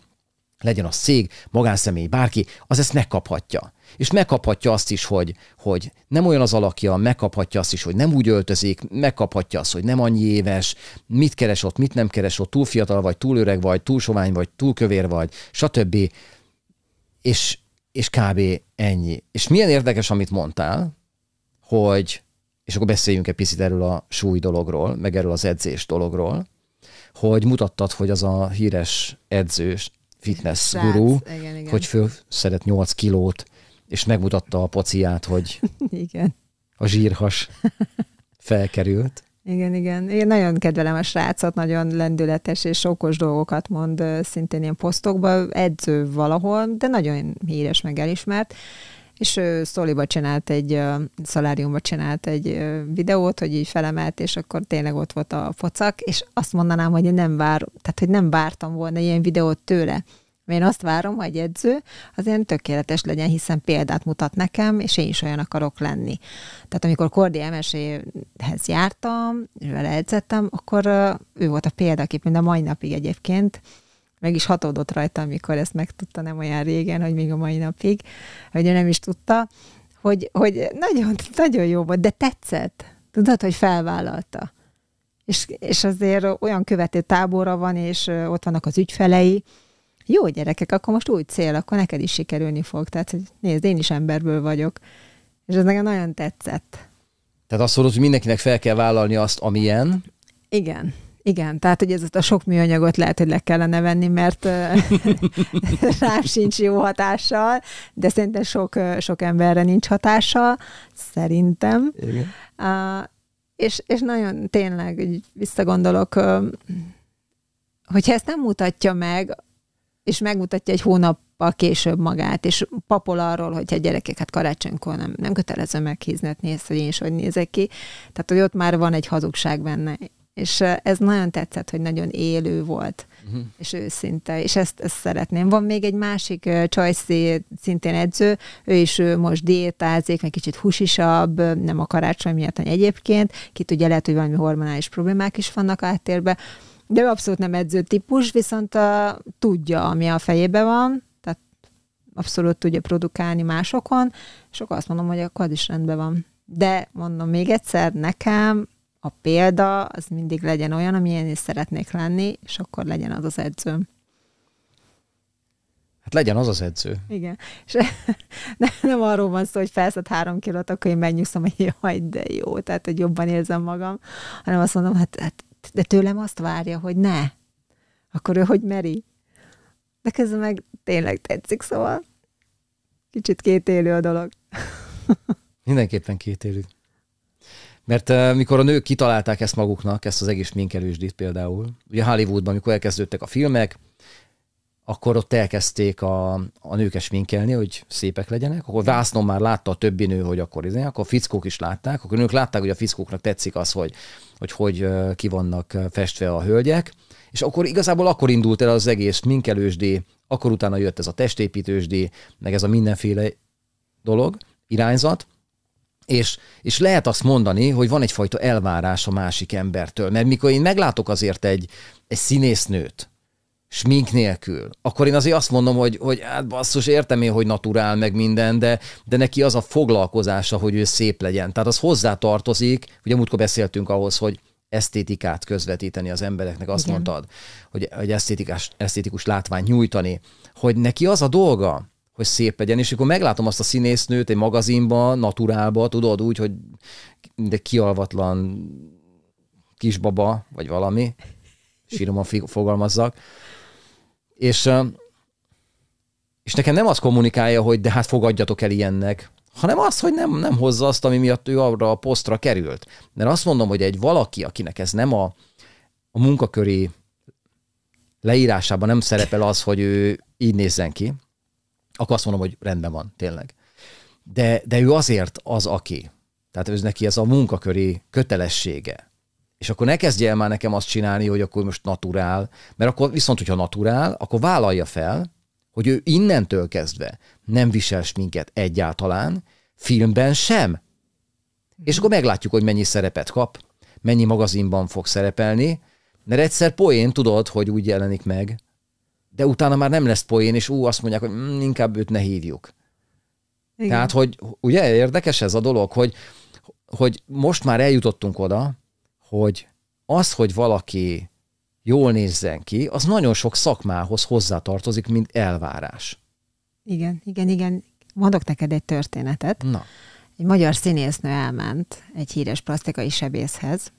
[0.65, 3.73] legyen az cég, magánszemély, bárki, az ezt megkaphatja.
[3.97, 8.15] És megkaphatja azt is, hogy, hogy nem olyan az alakja, megkaphatja azt is, hogy nem
[8.15, 10.75] úgy öltözik, megkaphatja azt, hogy nem annyi éves,
[11.07, 14.33] mit keres ott, mit nem keres ott, túl fiatal vagy, túl öreg vagy, túl sovány
[14.33, 15.97] vagy, túl kövér vagy, stb.
[17.23, 17.59] És,
[17.93, 18.41] és kb.
[18.75, 19.23] ennyi.
[19.31, 20.97] És milyen érdekes, amit mondtál,
[21.61, 22.23] hogy,
[22.65, 26.47] és akkor beszéljünk egy picit erről a súly dologról, meg erről az edzés dologról,
[27.15, 31.71] hogy mutattad, hogy az a híres edzős, fitness Srác, guru, igen, igen.
[31.71, 33.45] hogy föl szedett 8 kilót,
[33.89, 36.35] és megmutatta a pociát, hogy igen.
[36.77, 37.49] a zsírhas
[38.39, 39.23] felkerült.
[39.47, 40.09] Igen, igen.
[40.09, 46.11] Én nagyon kedvelem a srácot, nagyon lendületes és okos dolgokat mond szintén ilyen posztokban, edző
[46.11, 48.55] valahol, de nagyon híres, meg elismert.
[49.19, 50.83] És ő Szoliba csinált egy,
[51.23, 56.25] szaláriumba csinált egy videót, hogy így felemelt, és akkor tényleg ott volt a focak, és
[56.33, 60.05] azt mondanám, hogy én nem vár, tehát hogy nem vártam volna ilyen videót tőle.
[60.47, 61.83] Én azt várom, hogy egy edző
[62.17, 66.19] az ilyen tökéletes legyen, hiszen példát mutat nekem, és én is olyan akarok lenni.
[66.69, 70.87] Tehát amikor Kordi MSZ-hez jártam, és vele edzettem, akkor
[71.35, 73.61] ő volt a példakép, mind a mai napig egyébként,
[74.25, 78.01] meg is hatódott rajta, amikor ezt megtudta nem olyan régen, hogy még a mai napig,
[78.53, 79.49] hogy ő nem is tudta,
[80.01, 82.85] hogy, hogy nagyon, nagyon jó volt, de tetszett.
[83.11, 84.53] Tudod, hogy felvállalta.
[85.25, 89.45] És, és azért olyan követő tábora van, és ott vannak az ügyfelei,
[90.07, 92.89] jó gyerekek, akkor most új cél, akkor neked is sikerülni fog.
[92.89, 94.79] Tehát, hogy nézd, én is emberből vagyok.
[95.47, 96.89] És ez nekem nagyon tetszett.
[97.47, 100.05] Tehát azt mondod, hogy mindenkinek fel kell vállalni azt, amilyen.
[100.49, 100.95] Igen.
[101.27, 104.45] Igen, tehát hogy ez a sok műanyagot lehet, hogy le kellene venni, mert
[106.01, 107.61] rám sincs jó hatással,
[107.95, 110.57] de szerintem sok, sok emberre nincs hatással,
[110.95, 111.93] szerintem.
[111.97, 112.27] Igen.
[112.59, 113.05] Uh,
[113.57, 116.15] és, és nagyon tényleg, hogy visszagondolok,
[117.85, 119.37] hogyha ezt nem mutatja meg,
[120.03, 125.33] és megmutatja egy hónappal később magát, és papol arról, hogyha gyerekeket hát karácsonykor nem, nem
[125.33, 127.69] kötelező meghiznetni ezt, hogy én is hogy nézek ki.
[128.13, 129.99] Tehát, hogy ott már van egy hazugság benne.
[130.35, 133.43] És ez nagyon tetszett, hogy nagyon élő volt, uh-huh.
[133.59, 135.49] és őszinte, és ezt, ezt szeretném.
[135.49, 141.37] Van még egy másik Csajci, szintén edző, ő is ő most diétázik, meg kicsit husisabb,
[141.63, 145.83] nem a karácsony miatt, hanem egyébként, ki tudja, lehet, hogy valami hormonális problémák is vannak
[145.83, 146.37] áttérbe,
[146.87, 148.83] de ő abszolút nem edző típus, viszont uh,
[149.39, 151.39] tudja, ami a fejében van, tehát
[152.15, 154.13] abszolút tudja produkálni másokon,
[154.53, 156.27] és akkor azt mondom, hogy akkor az is rendben van.
[156.45, 158.69] De mondom még egyszer, nekem
[159.05, 163.39] a példa az mindig legyen olyan, amilyen is szeretnék lenni, és akkor legyen az az
[163.39, 163.89] edzőm.
[166.03, 166.97] Hát legyen az az edző.
[167.09, 167.39] Igen.
[167.67, 167.73] És
[168.59, 172.23] nem, nem arról van szó, hogy felszed három kilót, akkor én megnyugszom, hogy jaj, de
[172.29, 173.99] jó, tehát hogy jobban érzem magam,
[174.45, 177.23] hanem azt mondom, hát, hát de tőlem azt várja, hogy ne.
[178.13, 179.05] Akkor ő hogy meri?
[180.03, 182.05] De közben meg tényleg tetszik, szóval
[183.11, 184.29] kicsit kétélő a dolog.
[185.65, 186.65] Mindenképpen kétélő.
[187.85, 192.53] Mert uh, mikor a nők kitalálták ezt maguknak, ezt az egész minkelősdit például, ugye Hollywoodban,
[192.53, 193.79] amikor elkezdődtek a filmek,
[194.85, 199.75] akkor ott elkezdték a, a nőket sminkelni, hogy szépek legyenek, akkor vásznon már látta a
[199.75, 202.75] többi nő, hogy akkor, izé, akkor a fickók is látták, akkor nők látták, hogy a
[202.75, 203.93] fickóknak tetszik az, hogy
[204.39, 206.93] hogy, hogy ki vannak festve a hölgyek,
[207.31, 212.11] és akkor igazából akkor indult el az egész minkelősdé, akkor utána jött ez a testépítősdé,
[212.39, 213.29] meg ez a mindenféle
[214.03, 215.27] dolog, irányzat,
[216.07, 220.11] és, és lehet azt mondani, hogy van egyfajta elvárás a másik embertől.
[220.11, 221.69] Mert mikor én meglátok azért egy,
[222.09, 223.09] egy színésznőt,
[223.69, 227.97] smink nélkül, akkor én azért azt mondom, hogy, hogy hát basszus, értem én, hogy naturál
[227.97, 231.53] meg minden, de, de neki az a foglalkozása, hogy ő szép legyen.
[231.53, 236.93] Tehát az hozzá tartozik, ugye múltkor beszéltünk ahhoz, hogy esztétikát közvetíteni az embereknek, azt Igen.
[236.93, 237.25] mondtad,
[237.71, 240.21] hogy egy esztétikus, esztétikus látványt nyújtani,
[240.55, 244.37] hogy neki az a dolga, hogy szép legyen, és akkor meglátom azt a színésznőt egy
[244.37, 246.53] magazinba, naturálba, tudod, úgy, hogy
[247.35, 248.69] de kialvatlan
[249.77, 251.15] kisbaba, vagy valami,
[251.87, 253.17] síroman fogalmazzak,
[254.35, 254.71] és,
[256.43, 260.39] és nekem nem az kommunikálja, hogy de hát fogadjatok el ilyennek, hanem az, hogy nem,
[260.39, 262.87] nem hozza azt, ami miatt ő arra a posztra került.
[263.13, 265.35] Mert azt mondom, hogy egy valaki, akinek ez nem a,
[266.11, 266.91] a munkaköri
[268.21, 271.13] leírásában nem szerepel az, hogy ő így nézzen ki,
[271.95, 273.55] akkor azt mondom, hogy rendben van, tényleg.
[274.23, 276.11] De, de ő azért az, aki.
[276.51, 279.13] Tehát ő neki ez a munkaköri kötelessége.
[279.59, 283.11] És akkor ne kezdje el már nekem azt csinálni, hogy akkor most naturál, mert akkor
[283.11, 285.33] viszont, hogyha naturál, akkor vállalja fel,
[285.71, 290.81] hogy ő innentől kezdve nem visel minket egyáltalán, filmben sem.
[291.85, 293.59] És akkor meglátjuk, hogy mennyi szerepet kap,
[294.01, 295.81] mennyi magazinban fog szerepelni,
[296.25, 298.59] mert egyszer poén tudod, hogy úgy jelenik meg,
[299.37, 302.19] de utána már nem lesz poén, és ú, azt mondják, hogy mm, inkább őt ne
[302.19, 302.75] hívjuk.
[303.77, 303.91] Igen.
[303.91, 306.15] Tehát, hogy ugye érdekes ez a dolog, hogy,
[306.87, 308.75] hogy most már eljutottunk oda,
[309.19, 309.69] hogy
[310.07, 311.31] az, hogy valaki
[311.83, 316.19] jól nézzen ki, az nagyon sok szakmához hozzátartozik, mint elvárás.
[316.85, 317.85] Igen, igen, igen.
[318.15, 319.63] Mondok neked egy történetet.
[319.63, 319.85] Na.
[320.39, 323.93] Egy magyar színésznő elment egy híres plastikai sebészhez,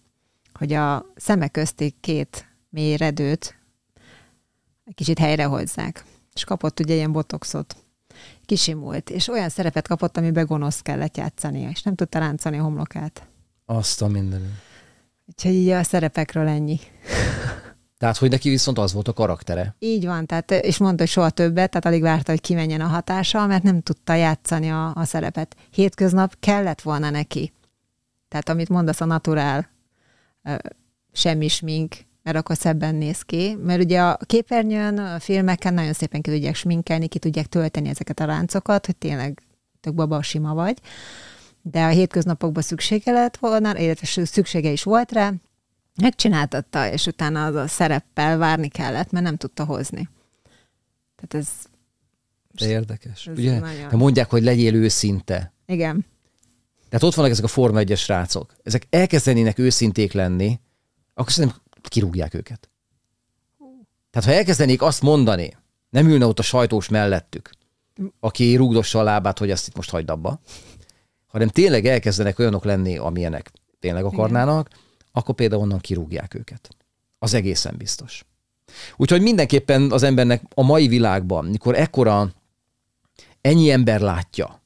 [0.53, 3.55] hogy a szemek közti két mélyredőt
[4.93, 6.03] kicsit helyrehozzák.
[6.33, 7.75] És kapott ugye ilyen botoxot.
[8.45, 13.27] Kisimult, és olyan szerepet kapott, amiben gonosz kellett játszania, és nem tudta ráncani a homlokát.
[13.65, 14.59] Azt a minden.
[15.25, 16.79] Úgyhogy így a szerepekről ennyi.
[17.97, 19.75] Tehát, hogy neki viszont az volt a karaktere.
[19.79, 23.45] Így van, tehát, és mondta, hogy soha többet, tehát alig várta, hogy kimenjen a hatása,
[23.45, 25.55] mert nem tudta játszani a, a szerepet.
[25.71, 27.53] Hétköznap kellett volna neki.
[28.27, 29.69] Tehát amit mondasz, a naturál,
[31.11, 31.95] semmi smink,
[32.25, 33.57] mert akkor szebben néz ki.
[33.63, 38.19] Mert ugye a képernyőn, a filmeken nagyon szépen ki tudják sminkelni, ki tudják tölteni ezeket
[38.19, 39.41] a ráncokat, hogy tényleg
[39.81, 40.77] tök baba sima vagy.
[41.61, 45.33] De a hétköznapokban szüksége lett volna, illetve szüksége is volt rá,
[46.01, 50.09] megcsináltatta, és utána az a szereppel várni kellett, mert nem tudta hozni.
[51.15, 51.49] Tehát ez...
[52.51, 53.27] De érdekes.
[53.27, 53.59] Ez Ugye?
[53.59, 53.89] Nagyon...
[53.89, 55.53] De mondják, hogy legyél őszinte.
[55.65, 56.05] Igen.
[56.89, 58.55] Tehát ott vannak ezek a Forma 1-es srácok.
[58.63, 60.59] Ezek elkezdenének őszinték lenni,
[61.13, 62.69] akkor szerintem kirúgják őket.
[64.11, 65.57] Tehát ha elkezdenék azt mondani,
[65.89, 67.49] nem ülne ott a sajtós mellettük,
[68.19, 70.39] aki rúgdossa a lábát, hogy ezt itt most hagyd abba,
[71.27, 76.69] hanem tényleg elkezdenek olyanok lenni, amilyenek tényleg akarnának, Igen akkor például onnan kirúgják őket.
[77.19, 78.25] Az egészen biztos.
[78.95, 82.31] Úgyhogy mindenképpen az embernek a mai világban, mikor ekkora
[83.41, 84.61] ennyi ember látja,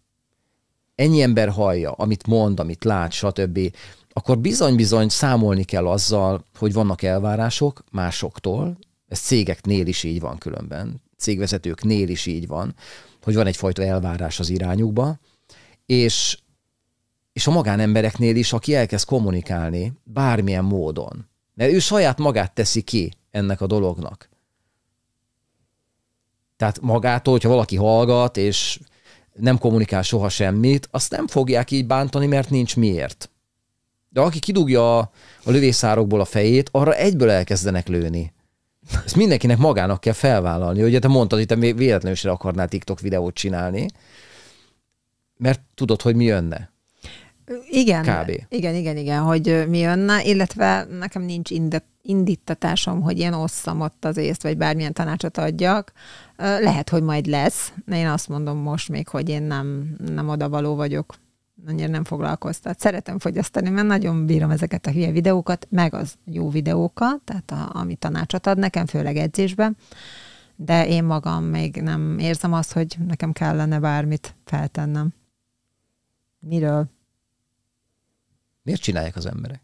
[0.96, 3.60] ennyi ember hallja, amit mond, amit lát, stb.,
[4.14, 11.02] akkor bizony-bizony számolni kell azzal, hogy vannak elvárások másoktól, ez cégeknél is így van különben,
[11.18, 12.76] cégvezetőknél is így van,
[13.22, 15.20] hogy van egyfajta elvárás az irányukba,
[15.86, 16.38] és
[17.34, 21.28] és a magánembereknél is, aki elkezd kommunikálni bármilyen módon.
[21.54, 24.30] Mert ő saját magát teszi ki ennek a dolognak.
[26.58, 28.80] Tehát magától, hogyha valaki hallgat, és
[29.34, 33.30] nem kommunikál soha semmit, azt nem fogják így bántani, mert nincs miért.
[34.10, 35.12] De aki kidugja a,
[35.44, 38.34] a lövészárokból a fejét, arra egyből elkezdenek lőni.
[39.06, 40.84] Ezt mindenkinek magának kell felvállalni.
[40.84, 43.88] Ugye te mondtad, hogy te véletlenül sem akarnál TikTok videót csinálni,
[45.38, 46.72] mert tudod, hogy mi jönne.
[47.70, 48.32] Igen, Kb.
[48.50, 51.50] igen, igen, igen, hogy mi jönne, illetve nekem nincs
[52.02, 55.92] indítatásom, hogy én osszam ott az észt, vagy bármilyen tanácsot adjak.
[56.38, 57.72] Lehet, hogy majd lesz.
[57.92, 61.16] Én azt mondom most még, hogy én nem, nem odavaló vagyok.
[61.68, 62.80] Annyira nem foglalkoztat.
[62.80, 67.70] Szeretem fogyasztani, mert nagyon bírom ezeket a hülye videókat, meg az jó videókat, tehát a,
[67.74, 69.78] ami tanácsot ad nekem, főleg edzésben.
[70.56, 75.14] De én magam még nem érzem azt, hogy nekem kellene bármit feltennem.
[76.40, 76.90] Miről?
[78.64, 79.62] Miért csinálják az emberek?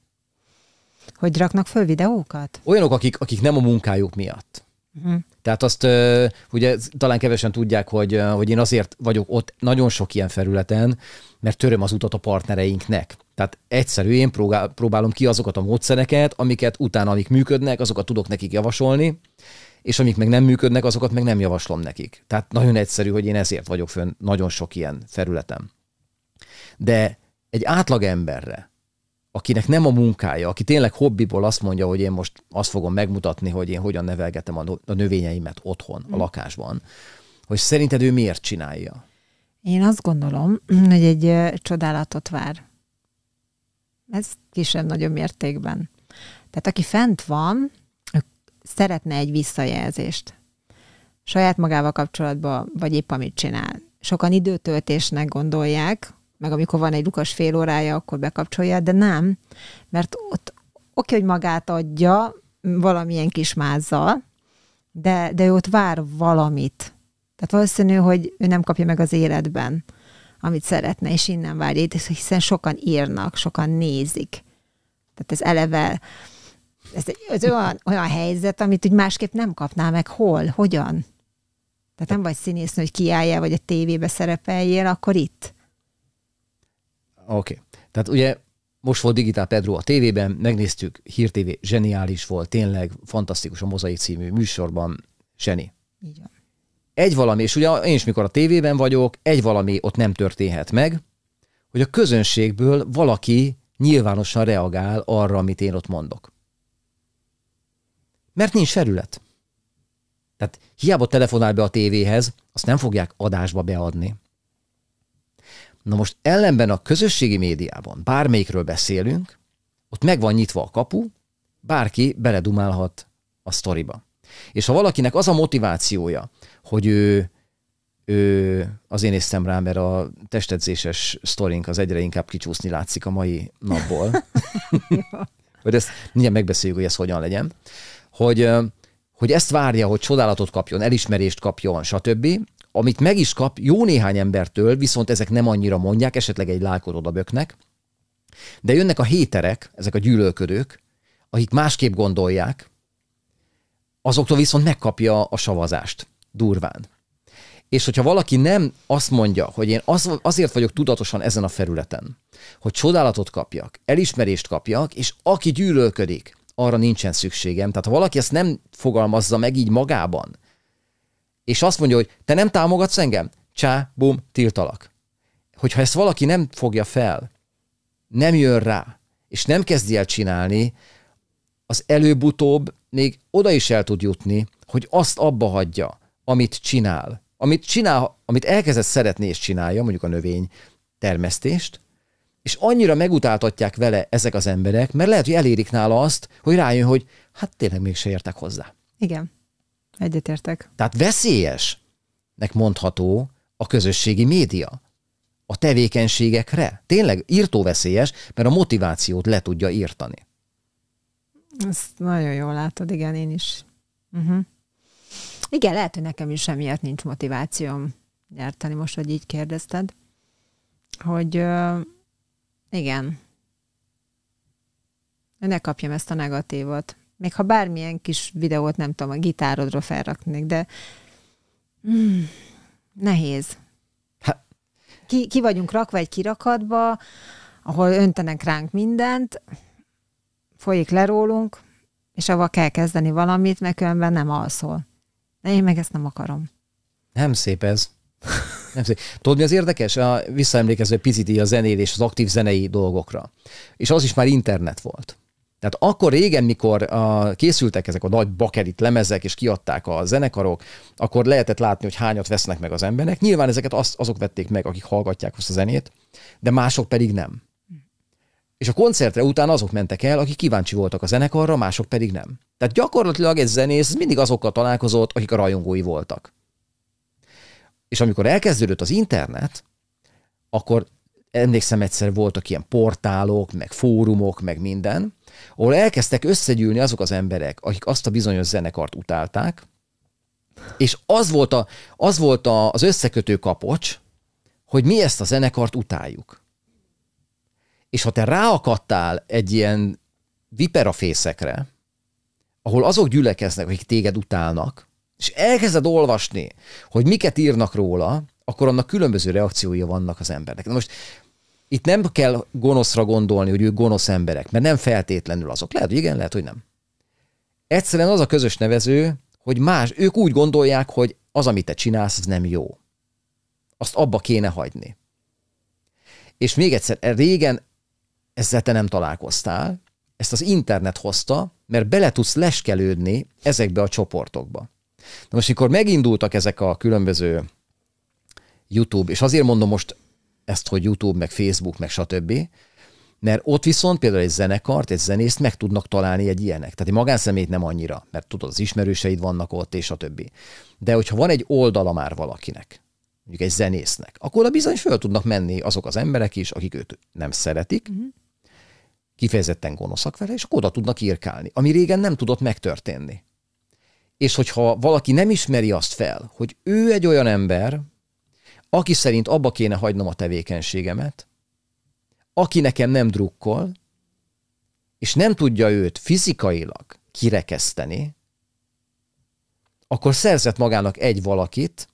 [1.14, 2.62] Hogy raknak föl videókat?
[2.64, 4.66] Olyanok, akik, akik nem a munkájuk miatt.
[4.94, 5.22] Uh-huh.
[5.46, 5.88] Tehát azt
[6.52, 10.98] ugye talán kevesen tudják, hogy, hogy én azért vagyok ott nagyon sok ilyen felületen,
[11.40, 13.18] mert töröm az utat a partnereinknek.
[13.36, 18.28] Tehát egyszerű, én próbál, próbálom ki azokat a módszereket, amiket utána, amik működnek, azokat tudok
[18.28, 19.20] nekik javasolni,
[19.82, 22.24] és amik meg nem működnek, azokat meg nem javaslom nekik.
[22.28, 25.70] Tehát nagyon egyszerű, hogy én ezért vagyok fönn nagyon sok ilyen felületem.
[26.78, 27.18] De
[27.50, 28.70] egy átlag emberre,
[29.36, 33.50] akinek nem a munkája, aki tényleg hobbiból azt mondja, hogy én most azt fogom megmutatni,
[33.50, 36.20] hogy én hogyan nevelgetem a növényeimet otthon, a mm.
[36.20, 36.82] lakásban,
[37.46, 39.06] hogy szerinted ő miért csinálja?
[39.62, 42.64] Én azt gondolom, hogy egy csodálatot vár.
[44.12, 45.90] Ez kisebb-nagyobb mértékben.
[46.50, 47.72] Tehát aki fent van,
[48.64, 50.40] szeretne egy visszajelzést.
[51.24, 53.82] Saját magával kapcsolatban, vagy épp amit csinál.
[54.00, 59.38] Sokan időtöltésnek gondolják, meg amikor van egy lukas fél órája, akkor bekapcsolja, de nem,
[59.90, 60.54] mert ott
[60.94, 64.24] oké, hogy magát adja valamilyen kis mázzal,
[64.92, 66.94] de, de ő ott vár valamit.
[67.36, 69.84] Tehát valószínű, hogy ő nem kapja meg az életben,
[70.40, 74.44] amit szeretne, és innen várja, hiszen sokan írnak, sokan nézik.
[75.14, 76.02] Tehát ez eleve
[76.94, 80.08] ez, ez olyan, olyan helyzet, amit úgy másképp nem kapná meg.
[80.08, 80.46] Hol?
[80.46, 81.06] Hogyan?
[81.96, 85.54] Tehát nem vagy színésznő, hogy kiálljál, vagy a tévébe szerepeljél, akkor itt.
[87.28, 87.36] Oké.
[87.36, 87.64] Okay.
[87.92, 88.38] Tehát ugye
[88.80, 93.98] most volt Digitál Pedro a tévében, megnéztük, Hír TV zseniális volt, tényleg fantasztikus a Mozaik
[93.98, 95.06] című műsorban,
[95.38, 95.74] zseni.
[96.02, 96.32] Így van.
[96.94, 100.72] Egy valami, és ugye én is mikor a tévében vagyok, egy valami ott nem történhet
[100.72, 101.00] meg,
[101.72, 106.34] hogy a közönségből valaki nyilvánosan reagál arra, amit én ott mondok.
[108.34, 109.22] Mert nincs felület.
[110.38, 114.16] Tehát hiába telefonál be a tévéhez, azt nem fogják adásba beadni.
[115.86, 119.38] Na most ellenben a közösségi médiában, bármelyikről beszélünk,
[119.90, 121.06] ott meg van nyitva a kapu,
[121.60, 123.08] bárki beledumálhat
[123.44, 124.04] a sztoriba.
[124.52, 126.30] És ha valakinek az a motivációja,
[126.64, 127.30] hogy ő,
[128.06, 133.52] ő azért néztem rá, mert a testedzéses sztorink az egyre inkább kicsúszni látszik a mai
[133.60, 134.10] napból.
[135.64, 137.52] hogy ezt mindjárt megbeszéljük, hogy ez hogyan legyen.
[138.12, 138.50] Hogy,
[139.12, 142.28] hogy ezt várja, hogy csodálatot kapjon, elismerést kapjon, stb
[142.76, 146.96] amit meg is kap jó néhány embertől, viszont ezek nem annyira mondják, esetleg egy lájkot
[146.96, 147.58] oda böknek,
[148.62, 150.84] de jönnek a héterek, ezek a gyűlölködők,
[151.30, 152.70] akik másképp gondolják,
[154.02, 156.86] azoktól viszont megkapja a savazást durván.
[157.70, 162.18] És hogyha valaki nem azt mondja, hogy én az, azért vagyok tudatosan ezen a felületen,
[162.60, 167.70] hogy csodálatot kapjak, elismerést kapjak, és aki gyűlölködik, arra nincsen szükségem.
[167.70, 170.36] Tehát ha valaki ezt nem fogalmazza meg így magában,
[171.46, 173.30] és azt mondja, hogy te nem támogatsz engem?
[173.54, 174.92] Csá, bum, tiltalak.
[175.56, 177.32] Hogyha ezt valaki nem fogja fel,
[178.08, 180.74] nem jön rá, és nem kezdi el csinálni,
[181.66, 187.24] az előbb-utóbb még oda is el tud jutni, hogy azt abba hagyja, amit csinál.
[187.38, 190.48] Amit csinál, amit elkezdett szeretni és csinálja, mondjuk a növény
[190.98, 191.80] termesztést,
[192.42, 196.88] és annyira megutáltatják vele ezek az emberek, mert lehet, hogy elérik nála azt, hogy rájön,
[196.88, 198.74] hogy hát tényleg mégse értek hozzá.
[198.98, 199.32] Igen.
[199.98, 200.70] Egyetértek.
[200.76, 204.82] Tehát veszélyesnek mondható a közösségi média
[205.46, 206.84] a tevékenységekre.
[206.86, 210.28] Tényleg írtó veszélyes, mert a motivációt le tudja írtani.
[211.68, 213.66] Ezt nagyon jól látod, igen, én is.
[214.12, 214.40] Uh-huh.
[215.50, 217.94] Igen, lehet, hogy nekem is emiatt nincs motivációm
[218.28, 219.94] gyártani, most, hogy így kérdezted,
[221.00, 221.80] hogy uh,
[222.70, 223.20] igen,
[225.38, 230.46] ne kapjam ezt a negatívot még ha bármilyen kis videót nem tudom, a gitárodról felraknék,
[230.46, 230.68] de
[231.90, 232.24] mm,
[232.94, 233.58] nehéz.
[235.08, 237.00] Ki, ki vagyunk rakva egy kirakatba,
[237.64, 239.42] ahol öntenek ránk mindent,
[240.58, 241.58] folyik lerólunk,
[242.14, 244.88] és avval kell kezdeni valamit, mert különben nem alszol.
[245.42, 246.50] De én meg ezt nem akarom.
[247.14, 247.90] Nem szép ez.
[248.74, 249.00] Nem szép.
[249.22, 249.98] Tudod, mi az érdekes?
[249.98, 253.32] A visszaemlékező picit a zenélés, az aktív zenei dolgokra.
[253.78, 255.18] És az is már internet volt.
[255.66, 260.64] Tehát akkor régen, mikor a, készültek ezek a nagy bakerit lemezek, és kiadták a zenekarok,
[260.96, 263.20] akkor lehetett látni, hogy hányat vesznek meg az emberek.
[263.20, 265.92] Nyilván ezeket az, azok vették meg, akik hallgatják azt a zenét,
[266.40, 267.42] de mások pedig nem.
[268.58, 272.40] És a koncertre után azok mentek el, akik kíváncsi voltak a zenekarra, mások pedig nem.
[272.58, 276.34] Tehát gyakorlatilag egy zenész mindig azokkal találkozott, akik a rajongói voltak.
[277.88, 279.64] És amikor elkezdődött az internet,
[280.50, 280.86] akkor
[281.36, 285.14] emlékszem egyszer voltak ilyen portálok, meg fórumok, meg minden,
[285.56, 289.64] ahol elkezdtek összegyűlni azok az emberek, akik azt a bizonyos zenekart utálták,
[290.78, 294.00] és az volt, a, az volt a, az összekötő kapocs,
[294.66, 296.44] hogy mi ezt a zenekart utáljuk.
[297.90, 300.00] És ha te ráakadtál egy ilyen
[300.48, 301.68] viperafészekre,
[302.62, 306.50] ahol azok gyülekeznek, akik téged utálnak, és elkezded olvasni,
[306.90, 310.66] hogy miket írnak róla, akkor annak különböző reakciói vannak az embernek.
[310.66, 310.92] Na most
[311.68, 315.74] itt nem kell gonoszra gondolni, hogy ők gonosz emberek, mert nem feltétlenül azok.
[315.74, 316.64] Lehet, hogy igen, lehet, hogy nem.
[317.68, 322.18] Egyszerűen az a közös nevező, hogy más, ők úgy gondolják, hogy az, amit te csinálsz,
[322.18, 322.78] az nem jó.
[323.78, 324.98] Azt abba kéne hagyni.
[326.38, 327.62] És még egyszer, régen
[328.34, 329.82] ezzel te nem találkoztál,
[330.18, 334.60] ezt az internet hozta, mert bele tudsz leskelődni ezekbe a csoportokba.
[334.98, 337.44] Na most, amikor megindultak ezek a különböző
[338.68, 339.96] YouTube, és azért mondom most
[340.46, 342.34] ezt, hogy YouTube, meg Facebook, meg stb.,
[343.20, 346.74] mert ott viszont például egy zenekart, egy zenészt meg tudnak találni egy ilyenek.
[346.74, 350.32] Tehát egy magánszemét nem annyira, mert tudod, az ismerőseid vannak ott, és a többi.
[350.78, 352.82] De hogyha van egy oldala már valakinek,
[353.24, 357.00] mondjuk egy zenésznek, akkor oda bizony föl tudnak menni azok az emberek is, akik őt
[357.12, 358.06] nem szeretik, uh-huh.
[359.16, 363.24] kifejezetten gonoszak vele, és akkor oda tudnak írkálni, ami régen nem tudott megtörténni.
[364.18, 367.82] És hogyha valaki nem ismeri azt fel, hogy ő egy olyan ember,
[368.76, 371.28] aki szerint abba kéne hagynom a tevékenységemet,
[372.34, 373.72] aki nekem nem drukkol,
[375.00, 378.16] és nem tudja őt fizikailag kirekeszteni,
[379.88, 381.88] akkor szerzett magának egy valakit,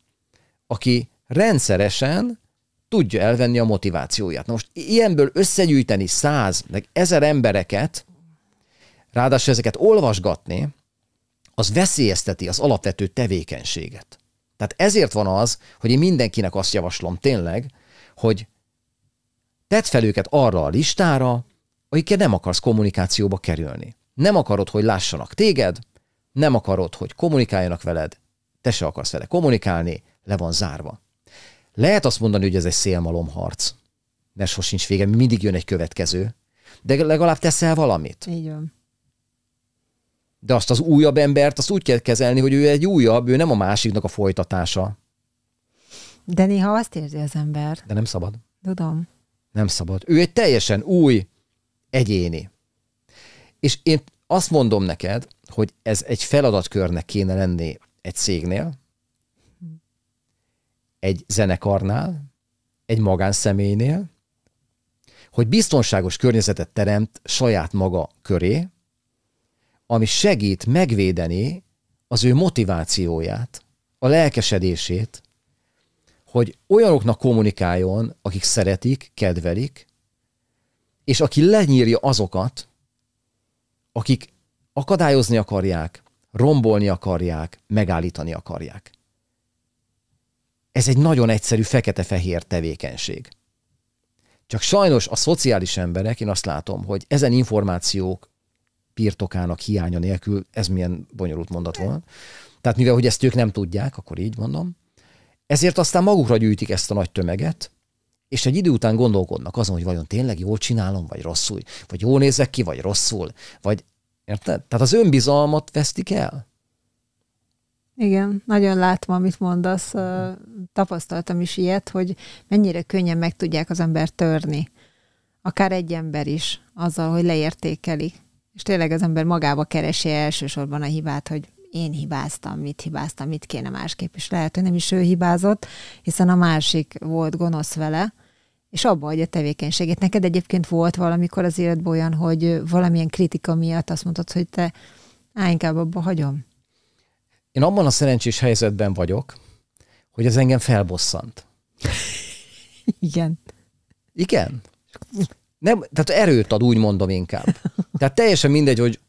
[0.67, 2.39] aki rendszeresen
[2.87, 4.45] tudja elvenni a motivációját.
[4.45, 8.05] Na most ilyenből összegyűjteni száz, meg ezer embereket,
[9.11, 10.67] ráadásul ezeket olvasgatni,
[11.53, 14.20] az veszélyezteti az alapvető tevékenységet.
[14.61, 17.71] Tehát ezért van az, hogy én mindenkinek azt javaslom tényleg,
[18.15, 18.47] hogy
[19.67, 21.45] tedd fel őket arra a listára,
[21.89, 23.95] akikkel nem akarsz kommunikációba kerülni.
[24.13, 25.77] Nem akarod, hogy lássanak téged,
[26.31, 28.17] nem akarod, hogy kommunikáljanak veled,
[28.61, 31.01] te se akarsz vele kommunikálni, le van zárva.
[31.73, 33.73] Lehet azt mondani, hogy ez egy szélmalomharc,
[34.33, 36.35] mert sosincs vége, mindig jön egy következő,
[36.81, 38.25] de legalább teszel valamit.
[38.29, 38.73] Így van.
[40.43, 43.51] De azt az újabb embert, azt úgy kell kezelni, hogy ő egy újabb, ő nem
[43.51, 44.97] a másiknak a folytatása.
[46.25, 47.79] De néha azt érzi az ember.
[47.87, 48.33] De nem szabad.
[48.63, 49.07] Tudom.
[49.51, 50.03] Nem szabad.
[50.07, 51.27] Ő egy teljesen új
[51.89, 52.49] egyéni.
[53.59, 58.73] És én azt mondom neked, hogy ez egy feladatkörnek kéne lenni egy cégnél,
[60.99, 62.23] egy zenekarnál,
[62.85, 64.09] egy magánszemélynél,
[65.31, 68.67] hogy biztonságos környezetet teremt saját maga köré,
[69.91, 71.63] ami segít megvédeni
[72.07, 73.63] az ő motivációját,
[73.99, 75.21] a lelkesedését,
[76.25, 79.85] hogy olyanoknak kommunikáljon, akik szeretik, kedvelik,
[81.03, 82.67] és aki lenyírja azokat,
[83.91, 84.33] akik
[84.73, 88.91] akadályozni akarják, rombolni akarják, megállítani akarják.
[90.71, 93.29] Ez egy nagyon egyszerű fekete-fehér tevékenység.
[94.47, 98.30] Csak sajnos a szociális emberek, én azt látom, hogy ezen információk
[99.01, 102.03] birtokának hiánya nélkül, ez milyen bonyolult mondat volt.
[102.61, 104.75] Tehát mivel, hogy ezt ők nem tudják, akkor így mondom,
[105.45, 107.71] ezért aztán magukra gyűjtik ezt a nagy tömeget,
[108.27, 112.19] és egy idő után gondolkodnak azon, hogy vajon tényleg jól csinálom, vagy rosszul, vagy jól
[112.19, 113.31] nézek ki, vagy rosszul,
[113.61, 113.83] vagy
[114.25, 114.63] érted?
[114.63, 116.47] Tehát az önbizalmat vesztik el.
[117.95, 119.93] Igen, nagyon látom, amit mondasz.
[120.73, 122.15] Tapasztaltam is ilyet, hogy
[122.47, 124.67] mennyire könnyen meg tudják az ember törni.
[125.41, 128.13] Akár egy ember is, azzal, hogy leértékeli.
[128.53, 133.45] És tényleg az ember magába keresi elsősorban a hibát, hogy én hibáztam, mit hibáztam, mit
[133.45, 135.65] kéne másképp, és lehet, hogy nem is ő hibázott,
[136.01, 138.13] hiszen a másik volt gonosz vele,
[138.69, 139.99] és abba adja a tevékenységét.
[139.99, 144.73] Neked egyébként volt valamikor az életben olyan, hogy valamilyen kritika miatt azt mondtad, hogy te
[145.33, 146.45] á, inkább abba hagyom?
[147.51, 149.33] Én abban a szerencsés helyzetben vagyok,
[150.11, 151.45] hogy ez engem felbosszant.
[152.99, 153.39] Igen.
[154.13, 154.61] Igen?
[155.57, 157.45] Nem, tehát erőt ad, úgy mondom inkább.
[158.01, 158.99] Tehát teljesen mindegy, hogy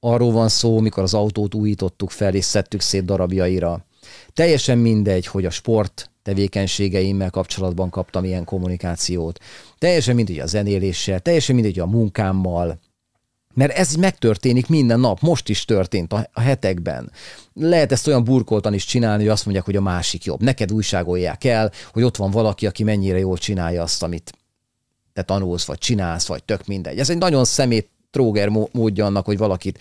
[0.00, 3.84] arról van szó, mikor az autót újítottuk fel és szedtük szét darabjaira.
[4.32, 9.38] Teljesen mindegy, hogy a sport tevékenységeimmel kapcsolatban kaptam ilyen kommunikációt.
[9.78, 12.80] Teljesen mindegy a zenéléssel, teljesen mindegy a munkámmal,
[13.54, 17.12] mert ez megtörténik minden nap, most is történt a, hetekben.
[17.54, 20.42] Lehet ezt olyan burkoltan is csinálni, hogy azt mondják, hogy a másik jobb.
[20.42, 24.32] Neked újságolják el, hogy ott van valaki, aki mennyire jól csinálja azt, amit
[25.12, 26.98] te tanulsz, vagy csinálsz, vagy tök mindegy.
[26.98, 29.78] Ez egy nagyon szemét tróger módja annak, hogy valakit,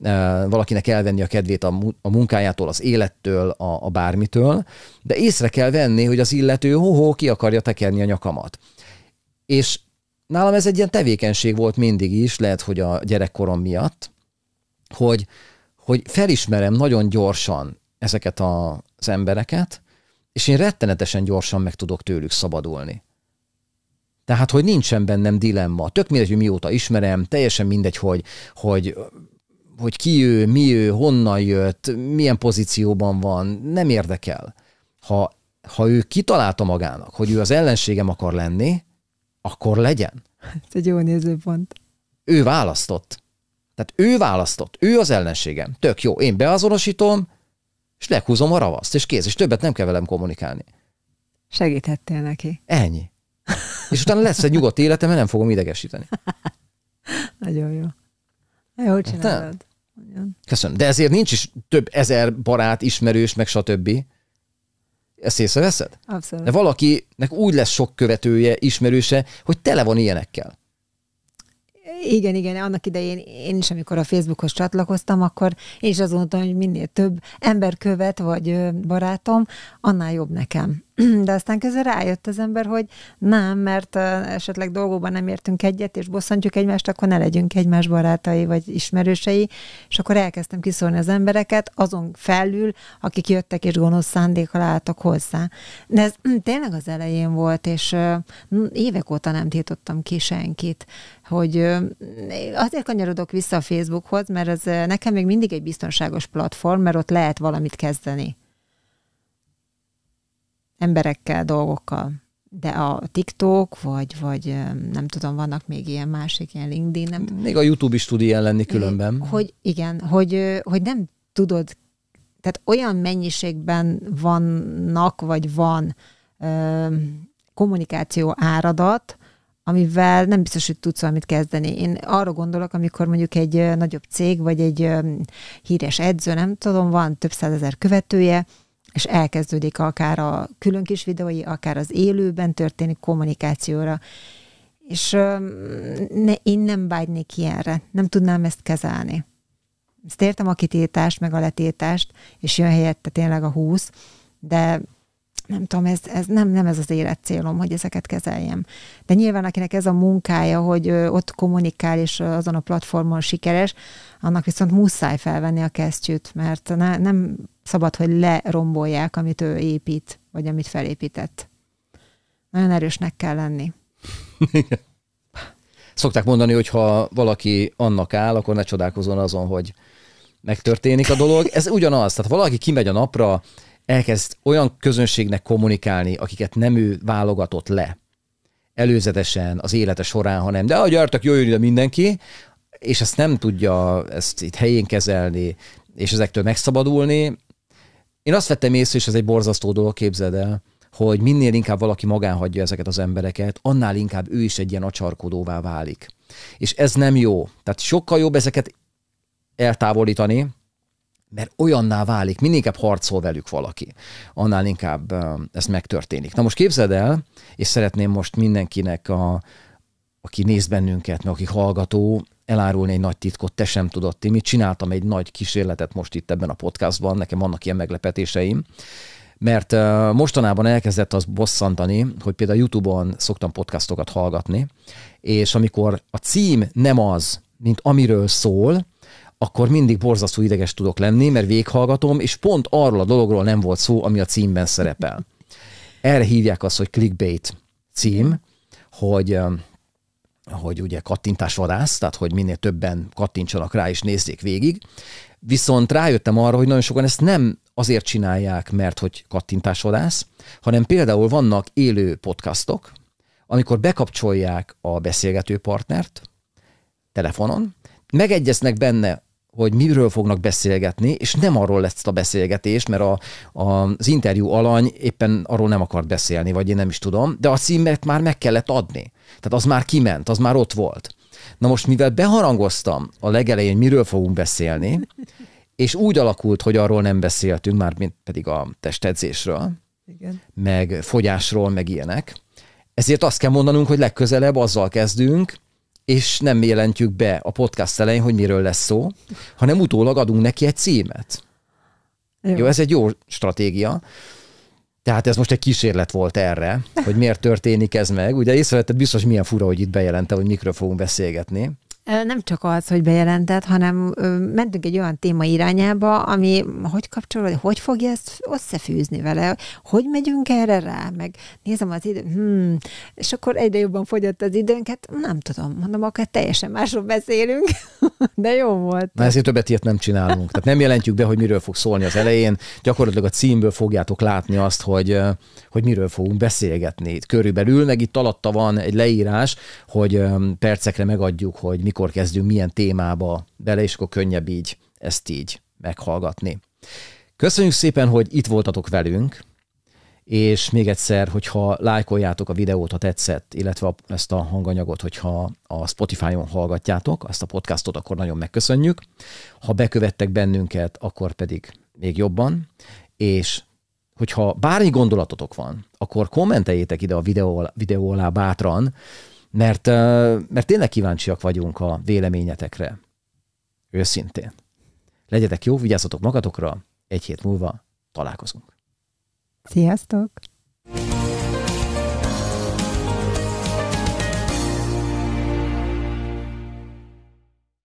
[0.00, 4.64] eh, valakinek elvenni a kedvét a munkájától, az élettől, a, a bármitől,
[5.02, 8.58] de észre kell venni, hogy az illető ho-ho ki akarja tekerni a nyakamat.
[9.46, 9.80] És
[10.26, 14.10] nálam ez egy ilyen tevékenység volt mindig is, lehet, hogy a gyerekkorom miatt,
[14.94, 15.26] hogy,
[15.76, 19.82] hogy felismerem nagyon gyorsan ezeket a, az embereket,
[20.32, 23.02] és én rettenetesen gyorsan meg tudok tőlük szabadulni.
[24.30, 25.88] Tehát, hogy nincsen bennem dilemma.
[25.88, 28.22] Tök mindegy, hogy mióta ismerem, teljesen mindegy, hogy,
[28.54, 28.96] hogy,
[29.78, 34.54] hogy ki ő, mi ő, honnan jött, milyen pozícióban van, nem érdekel.
[35.00, 35.32] Ha,
[35.68, 38.84] ha ő kitalálta magának, hogy ő az ellenségem akar lenni,
[39.40, 40.22] akkor legyen.
[40.40, 41.74] Ez egy jó nézőpont.
[42.24, 43.22] Ő választott.
[43.74, 44.76] Tehát ő választott.
[44.80, 45.76] Ő az ellenségem.
[45.78, 46.12] Tök jó.
[46.12, 47.28] Én beazonosítom,
[47.98, 50.64] és leghúzom a ravaszt, és kész, és többet nem kell velem kommunikálni.
[51.48, 52.62] Segíthettél neki.
[52.66, 53.10] Ennyi.
[53.94, 56.08] És utána lesz egy nyugodt életem, mert nem fogom idegesíteni.
[57.38, 57.84] Nagyon jó.
[58.86, 59.56] Jól csinálod.
[60.46, 60.76] Köszönöm.
[60.76, 63.90] De ezért nincs is több ezer barát, ismerős, meg stb.
[65.20, 65.98] Ezt észreveszed?
[66.06, 66.44] Abszolút.
[66.44, 70.58] De valakinek úgy lesz sok követője, ismerőse, hogy tele van ilyenekkel.
[72.02, 76.40] Igen, igen, annak idején én is, amikor a Facebookhoz csatlakoztam, akkor én is azt gondoltam,
[76.40, 79.46] hogy minél több ember követ, vagy barátom,
[79.80, 80.84] annál jobb nekem.
[81.24, 82.84] de aztán közben rájött az ember, hogy
[83.18, 83.96] nem, mert
[84.26, 89.48] esetleg dolgokban nem értünk egyet, és bosszantjuk egymást, akkor ne legyünk egymás barátai vagy ismerősei,
[89.88, 95.48] és akkor elkezdtem kiszólni az embereket, azon felül, akik jöttek és gonosz szándékkal álltak hozzá.
[95.86, 97.96] De ez tényleg az elején volt, és
[98.72, 100.86] évek óta nem tiltottam ki senkit,
[101.24, 101.56] hogy
[102.54, 107.10] azért kanyarodok vissza a Facebookhoz, mert ez nekem még mindig egy biztonságos platform, mert ott
[107.10, 108.36] lehet valamit kezdeni
[110.80, 112.12] emberekkel, dolgokkal.
[112.48, 114.56] De a TikTok, vagy, vagy
[114.92, 117.08] nem tudom, vannak még ilyen másik, ilyen LinkedIn.
[117.10, 119.20] Nem még a YouTube is tud ilyen lenni különben.
[119.20, 121.76] Hogy igen, hogy, hogy nem tudod,
[122.40, 125.96] tehát olyan mennyiségben vannak, vagy van
[126.38, 126.86] ö,
[127.54, 129.18] kommunikáció áradat,
[129.64, 131.80] amivel nem biztos, hogy tudsz valamit kezdeni.
[131.80, 134.90] Én arra gondolok, amikor mondjuk egy nagyobb cég, vagy egy
[135.62, 138.46] híres edző, nem tudom, van több százezer követője,
[138.92, 144.00] és elkezdődik akár a külön kis videói, akár az élőben történik kommunikációra.
[144.88, 145.10] És
[146.08, 149.24] ne, én nem vágynék ilyenre, nem tudnám ezt kezelni.
[150.06, 153.90] Ezt értem a kitétást, meg a letétást, és jön helyette tényleg a húsz,
[154.38, 154.80] de
[155.50, 158.64] nem tudom, ez, ez nem, nem ez az életcélom, hogy ezeket kezeljem.
[159.06, 163.74] De nyilván akinek ez a munkája, hogy ott kommunikál, és azon a platformon sikeres,
[164.20, 170.20] annak viszont muszáj felvenni a kesztyűt, mert ne, nem szabad, hogy lerombolják, amit ő épít,
[170.32, 171.48] vagy amit felépített.
[172.50, 173.72] Nagyon erősnek kell lenni.
[175.94, 179.74] Szokták mondani, hogy ha valaki annak áll, akkor ne csodálkozon azon, hogy
[180.40, 181.46] megtörténik a dolog.
[181.46, 183.42] Ez ugyanaz, tehát valaki kimegy a napra,
[183.90, 187.98] elkezd olyan közönségnek kommunikálni, akiket nem ő válogatott le
[188.74, 192.18] előzetesen az élete során, hanem de a gyertek, jöjjön ide mindenki,
[192.78, 195.56] és ezt nem tudja ezt itt helyén kezelni,
[195.94, 197.36] és ezektől megszabadulni.
[198.22, 200.62] Én azt vettem észre, és ez egy borzasztó dolog, képzeld el,
[200.92, 204.82] hogy minél inkább valaki magán hagyja ezeket az embereket, annál inkább ő is egy ilyen
[204.82, 206.06] acsarkodóvá válik.
[206.58, 207.48] És ez nem jó.
[207.62, 208.74] Tehát sokkal jobb ezeket
[209.56, 210.46] eltávolítani,
[211.30, 213.94] mert olyanná válik, minél inkább harcol velük valaki,
[214.34, 215.12] annál inkább
[215.52, 216.34] ez megtörténik.
[216.34, 217.24] Na most képzeld el,
[217.56, 219.42] és szeretném most mindenkinek, a,
[220.20, 224.44] aki néz bennünket, meg aki hallgató, elárulni egy nagy titkot, te sem tudod, ti mit
[224.44, 228.62] csináltam egy nagy kísérletet most itt ebben a podcastban, nekem vannak ilyen meglepetéseim,
[229.38, 229.72] mert
[230.12, 234.66] mostanában elkezdett az bosszantani, hogy például YouTube-on szoktam podcastokat hallgatni,
[235.20, 238.86] és amikor a cím nem az, mint amiről szól,
[239.42, 243.78] akkor mindig borzasztó ideges tudok lenni, mert véghallgatom, és pont arról a dologról nem volt
[243.78, 245.26] szó, ami a címben szerepel.
[246.00, 247.56] Erre hívják azt, hogy clickbait
[247.92, 248.40] cím,
[248.92, 249.38] hogy
[250.50, 254.82] hogy ugye kattintásvadász, tehát hogy minél többen kattintsanak rá és nézzék végig.
[255.38, 260.26] Viszont rájöttem arra, hogy nagyon sokan ezt nem azért csinálják, mert hogy kattintásvadász,
[260.60, 262.92] hanem például vannak élő podcastok,
[263.46, 266.22] amikor bekapcsolják a beszélgető partnert
[267.12, 267.74] telefonon,
[268.12, 269.22] megegyeznek benne
[269.52, 273.18] hogy miről fognak beszélgetni, és nem arról lesz a beszélgetés, mert a,
[273.52, 273.62] a,
[273.98, 277.56] az interjú alany éppen arról nem akart beszélni, vagy én nem is tudom, de a
[277.56, 279.12] címet már meg kellett adni.
[279.26, 281.14] Tehát az már kiment, az már ott volt.
[281.58, 285.00] Na most, mivel beharangoztam a legelején, miről fogunk beszélni,
[285.76, 289.70] és úgy alakult, hogy arról nem beszéltünk, már mint pedig a testedzésről,
[290.06, 290.40] Igen.
[290.54, 292.34] meg fogyásról, meg ilyenek,
[292.94, 295.54] ezért azt kell mondanunk, hogy legközelebb azzal kezdünk,
[296.10, 299.08] és nem jelentjük be a podcast elején, hogy miről lesz szó,
[299.56, 301.42] hanem utólag adunk neki egy címet.
[302.42, 304.02] Jó, jó ez egy jó stratégia.
[305.02, 308.36] Tehát ez most egy kísérlet volt erre, hogy miért történik ez meg.
[308.36, 311.70] Ugye észrevetted biztos milyen fura, hogy itt bejelentem, hogy mikről fogunk beszélgetni.
[312.10, 314.14] Nem csak az, hogy bejelentett, hanem
[314.54, 320.48] mentünk egy olyan téma irányába, ami hogy kapcsolódik, hogy fogja ezt összefűzni vele, hogy megyünk
[320.48, 322.76] erre rá, meg nézem az időt, hmm,
[323.14, 327.68] és akkor egyre jobban fogyott az időnk, hát nem tudom, mondom, akkor teljesen másról beszélünk,
[328.34, 329.14] de jó volt.
[329.14, 330.50] Na ezért többet ilyet nem csinálunk.
[330.50, 334.56] Tehát nem jelentjük be, hogy miről fog szólni az elején, gyakorlatilag a címből fogjátok látni
[334.56, 335.18] azt, hogy,
[335.70, 337.18] hogy miről fogunk beszélgetni.
[337.26, 339.56] Körülbelül, meg itt alatta van egy leírás,
[339.88, 340.22] hogy
[340.58, 345.60] percekre megadjuk, hogy mikor mikor kezdünk milyen témába bele, és akkor könnyebb így ezt így
[345.76, 346.58] meghallgatni.
[347.36, 349.40] Köszönjük szépen, hogy itt voltatok velünk,
[350.24, 355.86] és még egyszer, hogyha lájkoljátok a videót, ha tetszett, illetve ezt a hanganyagot, hogyha a
[355.86, 359.00] Spotify-on hallgatjátok, azt a podcastot, akkor nagyon megköszönjük.
[359.60, 362.68] Ha bekövettek bennünket, akkor pedig még jobban,
[363.16, 363.62] és
[364.14, 368.94] hogyha bármi gondolatotok van, akkor kommenteljétek ide a videó, videó alá bátran,
[369.50, 369.86] mert,
[370.48, 372.98] mert tényleg kíváncsiak vagyunk a véleményetekre.
[373.90, 374.52] Őszintén.
[375.28, 378.76] Legyetek jó, vigyázzatok magatokra, egy hét múlva találkozunk.
[379.62, 380.30] Sziasztok!